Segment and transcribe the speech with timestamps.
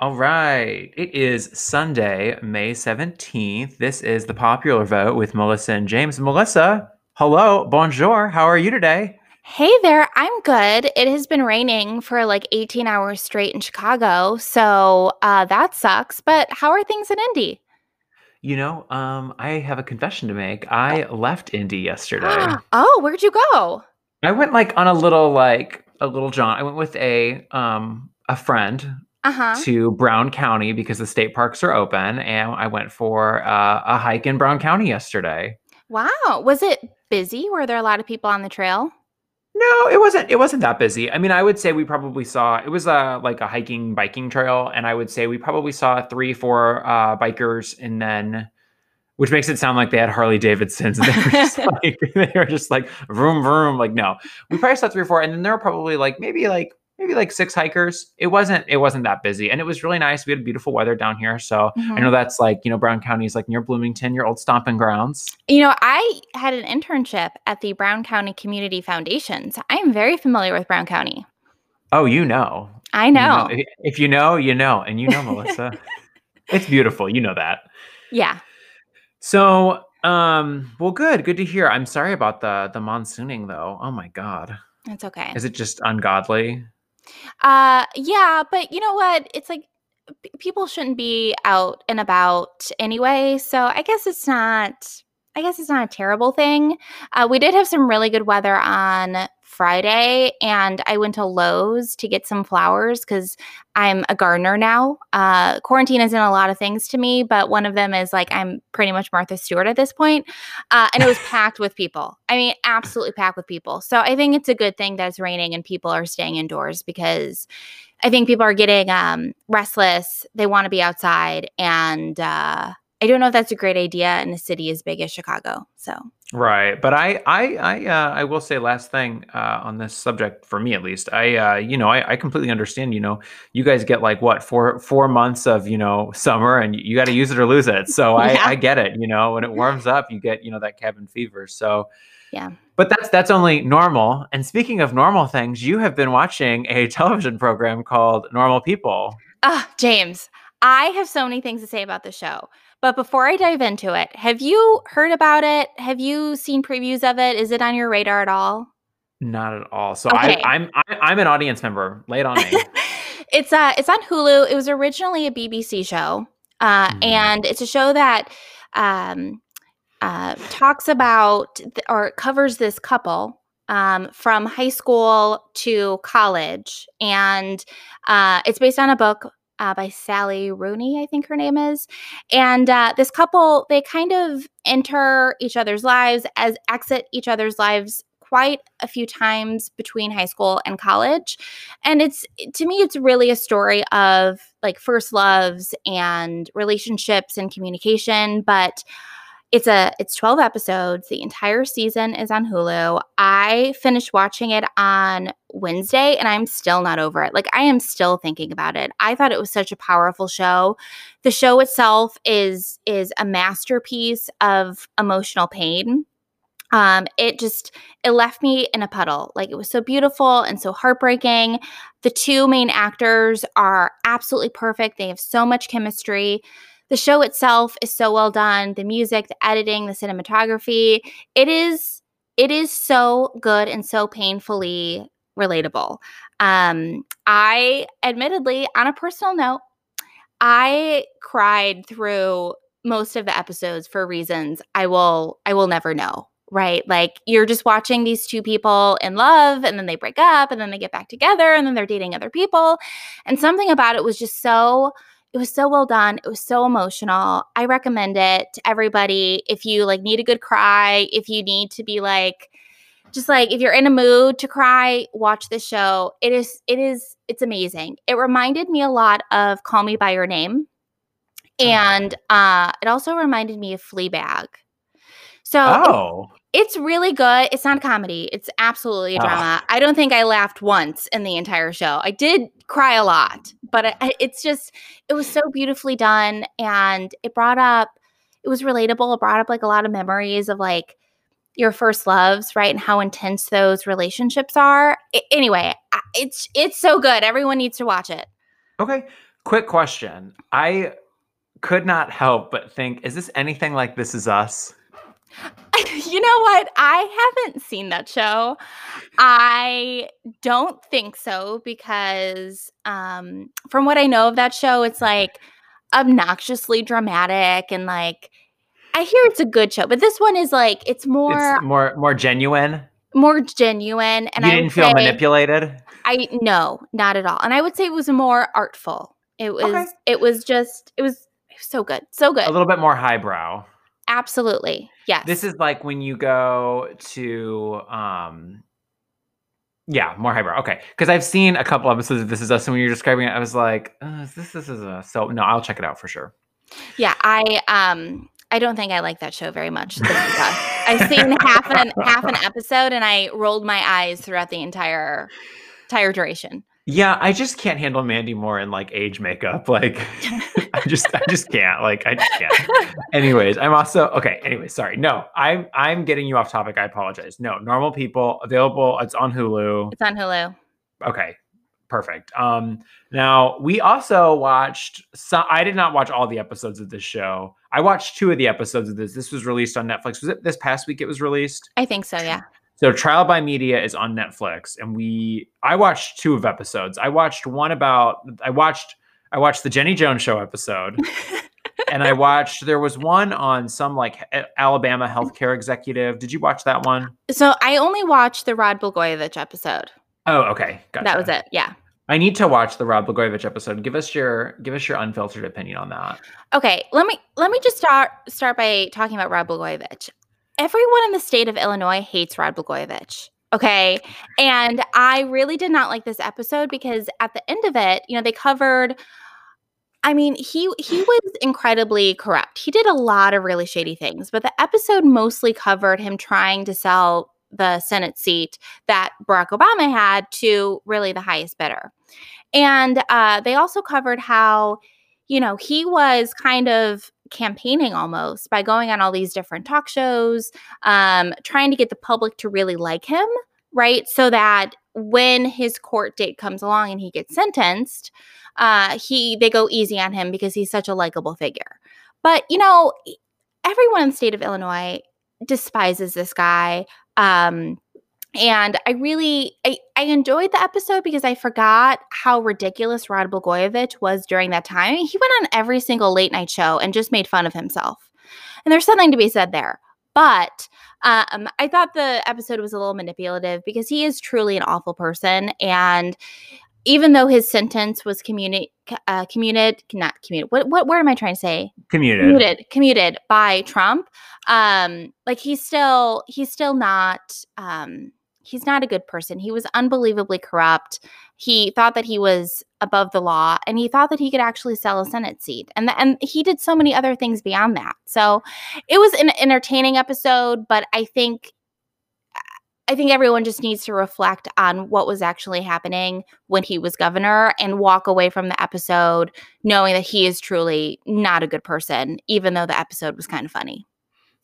[0.00, 0.94] All right.
[0.96, 3.76] It is Sunday, May 17th.
[3.76, 6.18] This is the popular vote with Melissa and James.
[6.18, 8.30] Melissa, hello, bonjour.
[8.30, 9.18] How are you today?
[9.44, 10.90] Hey there, I'm good.
[10.96, 16.22] It has been raining for like 18 hours straight in Chicago, so uh, that sucks.
[16.22, 17.60] But how are things in Indy?
[18.40, 20.66] You know, um, I have a confession to make.
[20.72, 22.54] I left Indy yesterday.
[22.72, 23.82] oh, where'd you go?
[24.22, 26.58] I went like on a little like a little jaunt.
[26.58, 29.54] I went with a um a friend Uh-huh.
[29.64, 33.98] to Brown County because the state parks are open, and I went for uh, a
[33.98, 35.58] hike in Brown County yesterday.
[35.90, 36.08] Wow.
[36.42, 36.80] Was it
[37.10, 37.48] busy?
[37.50, 38.90] Were there a lot of people on the trail?
[39.54, 40.30] No, it wasn't.
[40.30, 41.10] It wasn't that busy.
[41.10, 44.30] I mean, I would say we probably saw it was a like a hiking biking
[44.30, 48.48] trail, and I would say we probably saw three, four uh, bikers, and then
[49.16, 52.32] which makes it sound like they had Harley Davidsons, and they were just like they
[52.34, 53.76] were just like vroom vroom.
[53.76, 54.16] Like no,
[54.50, 57.14] we probably saw three or four, and then there were probably like maybe like maybe
[57.14, 58.12] like six hikers.
[58.18, 60.24] It wasn't it wasn't that busy, and it was really nice.
[60.26, 62.00] We had beautiful weather down here, so I Mhm.
[62.02, 65.26] know that's like you know Brown County is like near Bloomington, your old stomping grounds.
[65.48, 69.58] You know, I had an internship at the Brown County Community Foundations.
[69.68, 71.26] I'm very familiar with Brown County.
[71.90, 73.48] Oh, you know, I You know.
[73.50, 75.72] If if you know, you know, and you know, Melissa.
[76.52, 77.08] It's beautiful.
[77.08, 77.60] You know that.
[78.10, 78.40] Yeah.
[79.20, 81.68] So, um, well, good, good to hear.
[81.68, 83.78] I'm sorry about the the monsooning though.
[83.80, 84.58] Oh my god.
[84.86, 85.32] That's okay.
[85.36, 86.64] Is it just ungodly?
[87.42, 89.28] Uh yeah, but you know what?
[89.34, 89.62] It's like
[90.22, 95.02] p- people shouldn't be out and about anyway, so I guess it's not
[95.36, 96.78] I guess it's not a terrible thing.
[97.12, 99.28] Uh, we did have some really good weather on
[99.60, 103.36] Friday, and I went to Lowe's to get some flowers because
[103.76, 104.96] I'm a gardener now.
[105.12, 108.32] Uh, quarantine isn't a lot of things to me, but one of them is like
[108.32, 110.26] I'm pretty much Martha Stewart at this point.
[110.70, 112.18] Uh, and it was packed with people.
[112.30, 113.82] I mean, absolutely packed with people.
[113.82, 116.82] So I think it's a good thing that it's raining and people are staying indoors
[116.82, 117.46] because
[118.02, 120.24] I think people are getting um, restless.
[120.34, 121.50] They want to be outside.
[121.58, 125.02] And uh, I don't know if that's a great idea in a city as big
[125.02, 125.66] as Chicago.
[125.76, 126.00] So,
[126.32, 126.80] Right.
[126.80, 130.60] But I I I uh I will say last thing uh on this subject for
[130.60, 131.12] me at least.
[131.12, 133.20] I uh you know, I, I completely understand, you know,
[133.52, 136.96] you guys get like what, four four months of, you know, summer and you, you
[136.96, 137.88] gotta use it or lose it.
[137.88, 138.42] So I, Yeah.
[138.46, 141.08] I get it, you know, when it warms up, you get, you know, that cabin
[141.08, 141.48] fever.
[141.48, 141.88] So
[142.32, 142.50] Yeah.
[142.76, 144.24] But that's that's only normal.
[144.32, 149.16] And speaking of normal things, you have been watching a television program called Normal People.
[149.42, 150.30] ah, James,
[150.62, 152.48] I have so many things to say about the show.
[152.82, 155.68] But before I dive into it, have you heard about it?
[155.76, 157.36] Have you seen previews of it?
[157.36, 158.66] Is it on your radar at all?
[159.20, 159.94] Not at all.
[159.94, 160.40] So Okay.
[160.42, 162.02] I, I'm I, I'm an audience member.
[162.08, 162.50] Lay it on me.
[163.32, 164.50] it's uh it's on Hulu.
[164.50, 166.26] It was originally a BBC show.
[166.60, 167.04] Uh Mhm.
[167.04, 168.30] and it's a show that
[168.74, 169.42] um
[170.00, 177.62] uh talks about th- or covers this couple um from high school to college and
[178.08, 179.30] uh it's based on a book
[179.60, 181.86] uh, by Sally Rooney, I think her name is.
[182.32, 187.58] And uh, this couple, they kind of enter each other's lives as exit each other's
[187.58, 191.36] lives quite a few times between high school and college
[191.84, 197.52] and it's to me it's really a story of like first loves and relationships and
[197.52, 198.84] communication but
[199.52, 201.08] it's a it's 12 episodes.
[201.08, 203.00] The entire season is on hulu.
[203.18, 207.34] I finished watching it on wednesday and i'm still not over it.
[207.34, 208.92] Like i am still thinking about it.
[209.00, 210.76] I thought it was such a powerful show.
[211.22, 216.06] The show itself is is a masterpiece of emotional pain.
[216.72, 217.74] Um it just
[218.04, 219.32] it left me in a puddle.
[219.34, 221.58] Like it was so beautiful and so heartbreaking.
[222.02, 224.96] The two main actors are absolutely perfect.
[224.96, 226.40] They have so much chemistry
[226.90, 231.00] the show itself is so well done the music the editing the cinematography
[231.34, 232.02] it is
[232.36, 235.98] it is so good and so painfully relatable.
[236.40, 239.60] Um i admittedly on a personal note
[240.40, 246.26] i cried through most of the episodes for reasons i will i will never know
[246.50, 246.82] right?
[246.88, 250.60] Like you're just watching these two people in love and then they break up and
[250.60, 252.78] then they get back together and then they're dating other people.
[253.24, 254.92] And something about it was just so
[255.32, 259.64] it was so well done it was so emotional i recommend it to everybody if
[259.64, 262.50] you like need a good cry if you need to be like
[263.12, 266.78] just like if you're in a mood to cry watch this show it is it
[266.78, 270.66] is it's amazing it reminded me a lot of call me by your name
[271.58, 274.46] and uh it also reminded me of fleabag
[275.50, 276.30] so Oh.
[276.52, 277.48] it's really good.
[277.52, 278.28] It's not a comedy.
[278.32, 279.24] It's absolutely a Oh.
[279.24, 279.62] drama.
[279.68, 282.00] I don't think I laughed once in the entire show.
[282.04, 284.72] I did cry a lot, but I- it's just
[285.08, 287.88] it was so beautifully done and it brought up
[288.42, 289.12] it was relatable.
[289.14, 290.96] It brought up like a lot of memories of like
[291.56, 292.70] your first loves, right?
[292.70, 294.96] And how intense those relationships are.
[295.14, 297.22] I- anyway, I- it's it's so good.
[297.24, 298.26] Everyone needs to watch it.
[298.78, 299.06] Okay.
[299.44, 300.34] Quick question.
[300.52, 300.92] I
[301.60, 304.74] could not help but think, is this anything like This Is Us?
[306.06, 306.70] you know what?
[306.76, 308.56] I haven't seen that show.
[309.18, 310.08] I
[310.42, 315.38] don't think so because um from what I know of that show, it's like
[315.94, 318.30] obnoxiously dramatic and like
[318.94, 321.94] I hear it's a good show, but this one is like it's more It's more
[321.96, 322.82] more genuine.
[323.14, 325.80] more genuine and you I didn't feel manipulated.
[326.04, 327.38] I no, not at all.
[327.42, 329.16] And I would say it was more artful.
[329.38, 329.86] It was Okay.
[330.06, 331.12] it was just it was
[331.50, 332.02] it was so good.
[332.10, 332.46] So good.
[332.48, 333.64] A little bit more highbrow.
[334.10, 334.90] Absolutely.
[335.06, 335.24] Yes.
[335.24, 338.64] This is like when you go to um
[339.86, 340.60] yeah, more highbrow.
[340.60, 340.80] Okay.
[340.90, 343.30] Because I've seen a couple episodes of This Is Us, and when you're describing it,
[343.30, 346.06] I was like, uh, this This Is a So no, I'll check it out for
[346.08, 346.34] sure.
[346.96, 349.96] Yeah, I um I don't think I like that show very much.
[349.96, 350.58] This Is Us.
[350.86, 355.28] I've seen half an half an episode and I rolled my eyes throughout the entire
[355.84, 356.64] entire duration.
[356.90, 359.68] Yeah, I just can't handle Mandy Moore in like age makeup.
[359.68, 359.98] Like,
[360.74, 361.82] I just, I just can't.
[361.82, 362.94] Like, I just can't.
[363.12, 364.40] Anyways, I'm also okay.
[364.44, 364.96] Anyway, sorry.
[364.96, 366.78] No, I'm, I'm getting you off topic.
[366.78, 367.38] I apologize.
[367.38, 368.98] No, normal people available.
[369.00, 369.92] It's on Hulu.
[369.92, 370.54] It's on Hulu.
[371.06, 371.36] Okay,
[371.88, 372.32] perfect.
[372.36, 372.80] Um,
[373.12, 375.02] now we also watched.
[375.14, 377.54] Some, I did not watch all the episodes of this show.
[377.72, 379.14] I watched two of the episodes of this.
[379.14, 380.20] This was released on Netflix.
[380.20, 381.00] Was it this past week?
[381.00, 381.70] It was released.
[381.76, 382.40] I think so, yeah.
[382.80, 386.96] So Trial by Media is on Netflix, and we I watched two of episodes.
[386.96, 388.96] I watched one about I watched
[389.32, 390.98] I watched the Jenny Jones show episode,
[391.92, 394.24] and I watched there was one on some like
[394.56, 396.18] Alabama healthcare executive.
[396.18, 397.10] Did you watch that one?
[397.30, 399.90] So I only watched the Rod Blagojevich episode.
[400.24, 401.04] Oh, okay, gotcha.
[401.04, 401.48] That was it.
[401.52, 401.74] Yeah.
[402.08, 403.82] I need to watch the Rob Blagojevich episode.
[403.84, 406.18] Give us your give us your unfiltered opinion on that.
[406.54, 410.08] Okay, let me let me just start start by talking about Rod Blagojevich.
[410.60, 413.30] Everyone in the state of Illinois hates Rod Blagojevich.
[413.54, 413.98] Okay,
[414.38, 418.14] and I really did not like this episode because at the end of it, you
[418.14, 419.00] know, they covered.
[420.04, 422.58] I mean, he he was incredibly corrupt.
[422.58, 426.66] He did a lot of really shady things, but the episode mostly covered him trying
[426.66, 431.90] to sell the Senate seat that Barack Obama had to really the highest bidder.
[432.52, 434.76] And uh, they also covered how,
[435.26, 439.88] you know, he was kind of campaigning almost by going on all these different talk
[439.88, 440.50] shows,
[440.82, 443.26] um, trying to get the public to really like him,
[443.72, 444.06] right?
[444.08, 448.10] So that when his court date comes along and he gets sentenced,
[448.56, 451.78] uh, he they go easy on him because he's such a likable figure.
[452.22, 452.92] But you know,
[453.64, 455.00] everyone in the state of Illinois
[455.46, 456.86] despises this guy.
[457.16, 457.78] Um,
[458.34, 464.00] and I really I, I enjoyed the episode because I forgot how ridiculous Rod Blagojevich
[464.00, 464.96] was during that time.
[464.96, 468.10] He went on every single late night show and just made fun of himself.
[468.64, 469.80] And there's something to be said there.
[470.14, 470.68] But
[471.02, 474.94] um, I thought the episode was a little manipulative because he is truly an awful
[474.94, 475.50] person.
[475.60, 476.16] And
[476.84, 478.70] even though his sentence was communi-
[479.06, 481.72] uh, commuted, not commuted, what, what word am I trying to say?
[481.90, 482.24] Commuted.
[482.24, 484.08] commuted commuted by Trump.
[484.46, 488.12] Um, like he's still he's still not um
[488.42, 489.38] he's not a good person.
[489.38, 491.00] He was unbelievably corrupt.
[491.36, 494.76] He thought that he was above the law and he thought that he could actually
[494.76, 495.70] sell a Senate seat.
[495.76, 497.96] And and he did so many other things beyond that.
[498.06, 498.42] So
[498.88, 501.52] it was an entertaining episode, but I think
[502.88, 506.96] I think everyone just needs to reflect on what was actually happening when he was
[506.96, 509.30] governor and walk away from the episode
[509.62, 513.46] knowing that he is truly not a good person, even though the episode was kind
[513.46, 513.86] of funny.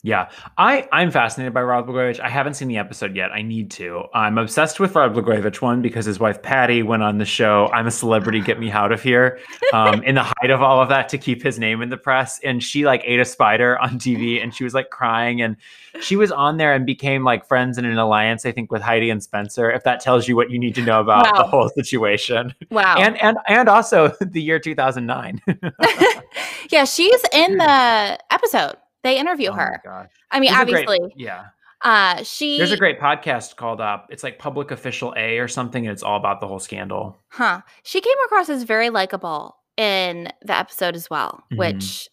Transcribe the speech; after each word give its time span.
Yeah, 0.07 0.29
I 0.57 0.87
I'm 0.93 1.11
fascinated 1.11 1.53
by 1.53 1.61
Rod 1.63 1.85
Blagojevich. 1.85 2.21
I 2.21 2.29
haven't 2.29 2.53
seen 2.53 2.69
the 2.69 2.77
episode 2.77 3.13
yet. 3.13 3.33
I 3.33 3.41
need 3.41 3.69
to. 3.71 4.05
I'm 4.13 4.37
obsessed 4.37 4.79
with 4.79 4.95
Rod 4.95 5.13
Blagojevich 5.13 5.61
one 5.61 5.81
because 5.81 6.05
his 6.05 6.17
wife 6.17 6.41
Patty 6.41 6.81
went 6.81 7.03
on 7.03 7.17
the 7.17 7.25
show. 7.25 7.67
I'm 7.73 7.87
a 7.87 7.91
celebrity, 7.91 8.39
get 8.39 8.57
me 8.57 8.71
out 8.71 8.93
of 8.93 9.03
here. 9.03 9.37
Um, 9.73 10.01
in 10.03 10.15
the 10.15 10.23
height 10.23 10.49
of 10.49 10.61
all 10.61 10.81
of 10.81 10.87
that, 10.87 11.09
to 11.09 11.17
keep 11.17 11.43
his 11.43 11.59
name 11.59 11.81
in 11.81 11.89
the 11.89 11.97
press, 11.97 12.39
and 12.41 12.63
she 12.63 12.85
like 12.85 13.01
ate 13.03 13.19
a 13.19 13.25
spider 13.25 13.77
on 13.79 13.99
TV, 13.99 14.41
and 14.41 14.55
she 14.55 14.63
was 14.63 14.73
like 14.73 14.91
crying, 14.91 15.41
and 15.41 15.57
she 15.99 16.15
was 16.15 16.31
on 16.31 16.55
there 16.55 16.73
and 16.73 16.85
became 16.85 17.25
like 17.25 17.45
friends 17.45 17.77
in 17.77 17.83
an 17.83 17.97
alliance, 17.97 18.45
I 18.45 18.53
think, 18.53 18.71
with 18.71 18.81
Heidi 18.81 19.09
and 19.09 19.21
Spencer. 19.21 19.69
If 19.69 19.83
that 19.83 19.99
tells 19.99 20.25
you 20.25 20.37
what 20.37 20.49
you 20.49 20.57
need 20.57 20.75
to 20.75 20.81
know 20.83 21.01
about 21.01 21.35
the 21.35 21.43
whole 21.43 21.67
situation, 21.67 22.55
Wow. 22.71 22.95
and 22.97 23.21
and 23.21 23.39
and 23.49 23.67
also 23.67 24.15
the 24.21 24.41
year 24.41 24.57
2009. 24.57 25.41
yeah, 26.69 26.85
she's 26.85 27.21
in 27.33 27.57
the 27.57 28.17
episode. 28.31 28.77
They 29.07 29.17
interview 29.19 29.49
Oh 29.49 29.53
her. 29.53 30.07
I 30.31 30.39
mean, 30.39 30.51
There's 30.51 30.61
a 30.61 30.65
great- 30.71 30.87
obviously, 30.87 31.13
yeah. 31.17 31.45
uh, 31.81 32.23
she. 32.23 32.57
There's 32.57 32.71
a 32.71 32.77
great 32.77 32.99
podcast 32.99 33.55
called 33.55 33.79
uh 33.81 33.99
it's 34.09 34.23
like 34.23 34.37
Public 34.39 34.71
Official 34.71 35.13
A 35.17 35.39
or 35.39 35.47
something, 35.47 35.85
and 35.85 35.93
it's 35.93 36.03
all 36.03 36.17
about 36.17 36.41
the 36.41 36.47
whole 36.47 36.59
scandal. 36.59 37.17
Huh. 37.29 37.61
She 37.83 38.01
came 38.01 38.17
across 38.25 38.49
as 38.49 38.63
very 38.63 38.89
likable 38.89 39.55
in 39.77 40.29
the 40.41 40.57
episode 40.57 40.95
as 40.95 41.09
well, 41.09 41.43
Mhm. 41.53 41.57
which 41.57 42.09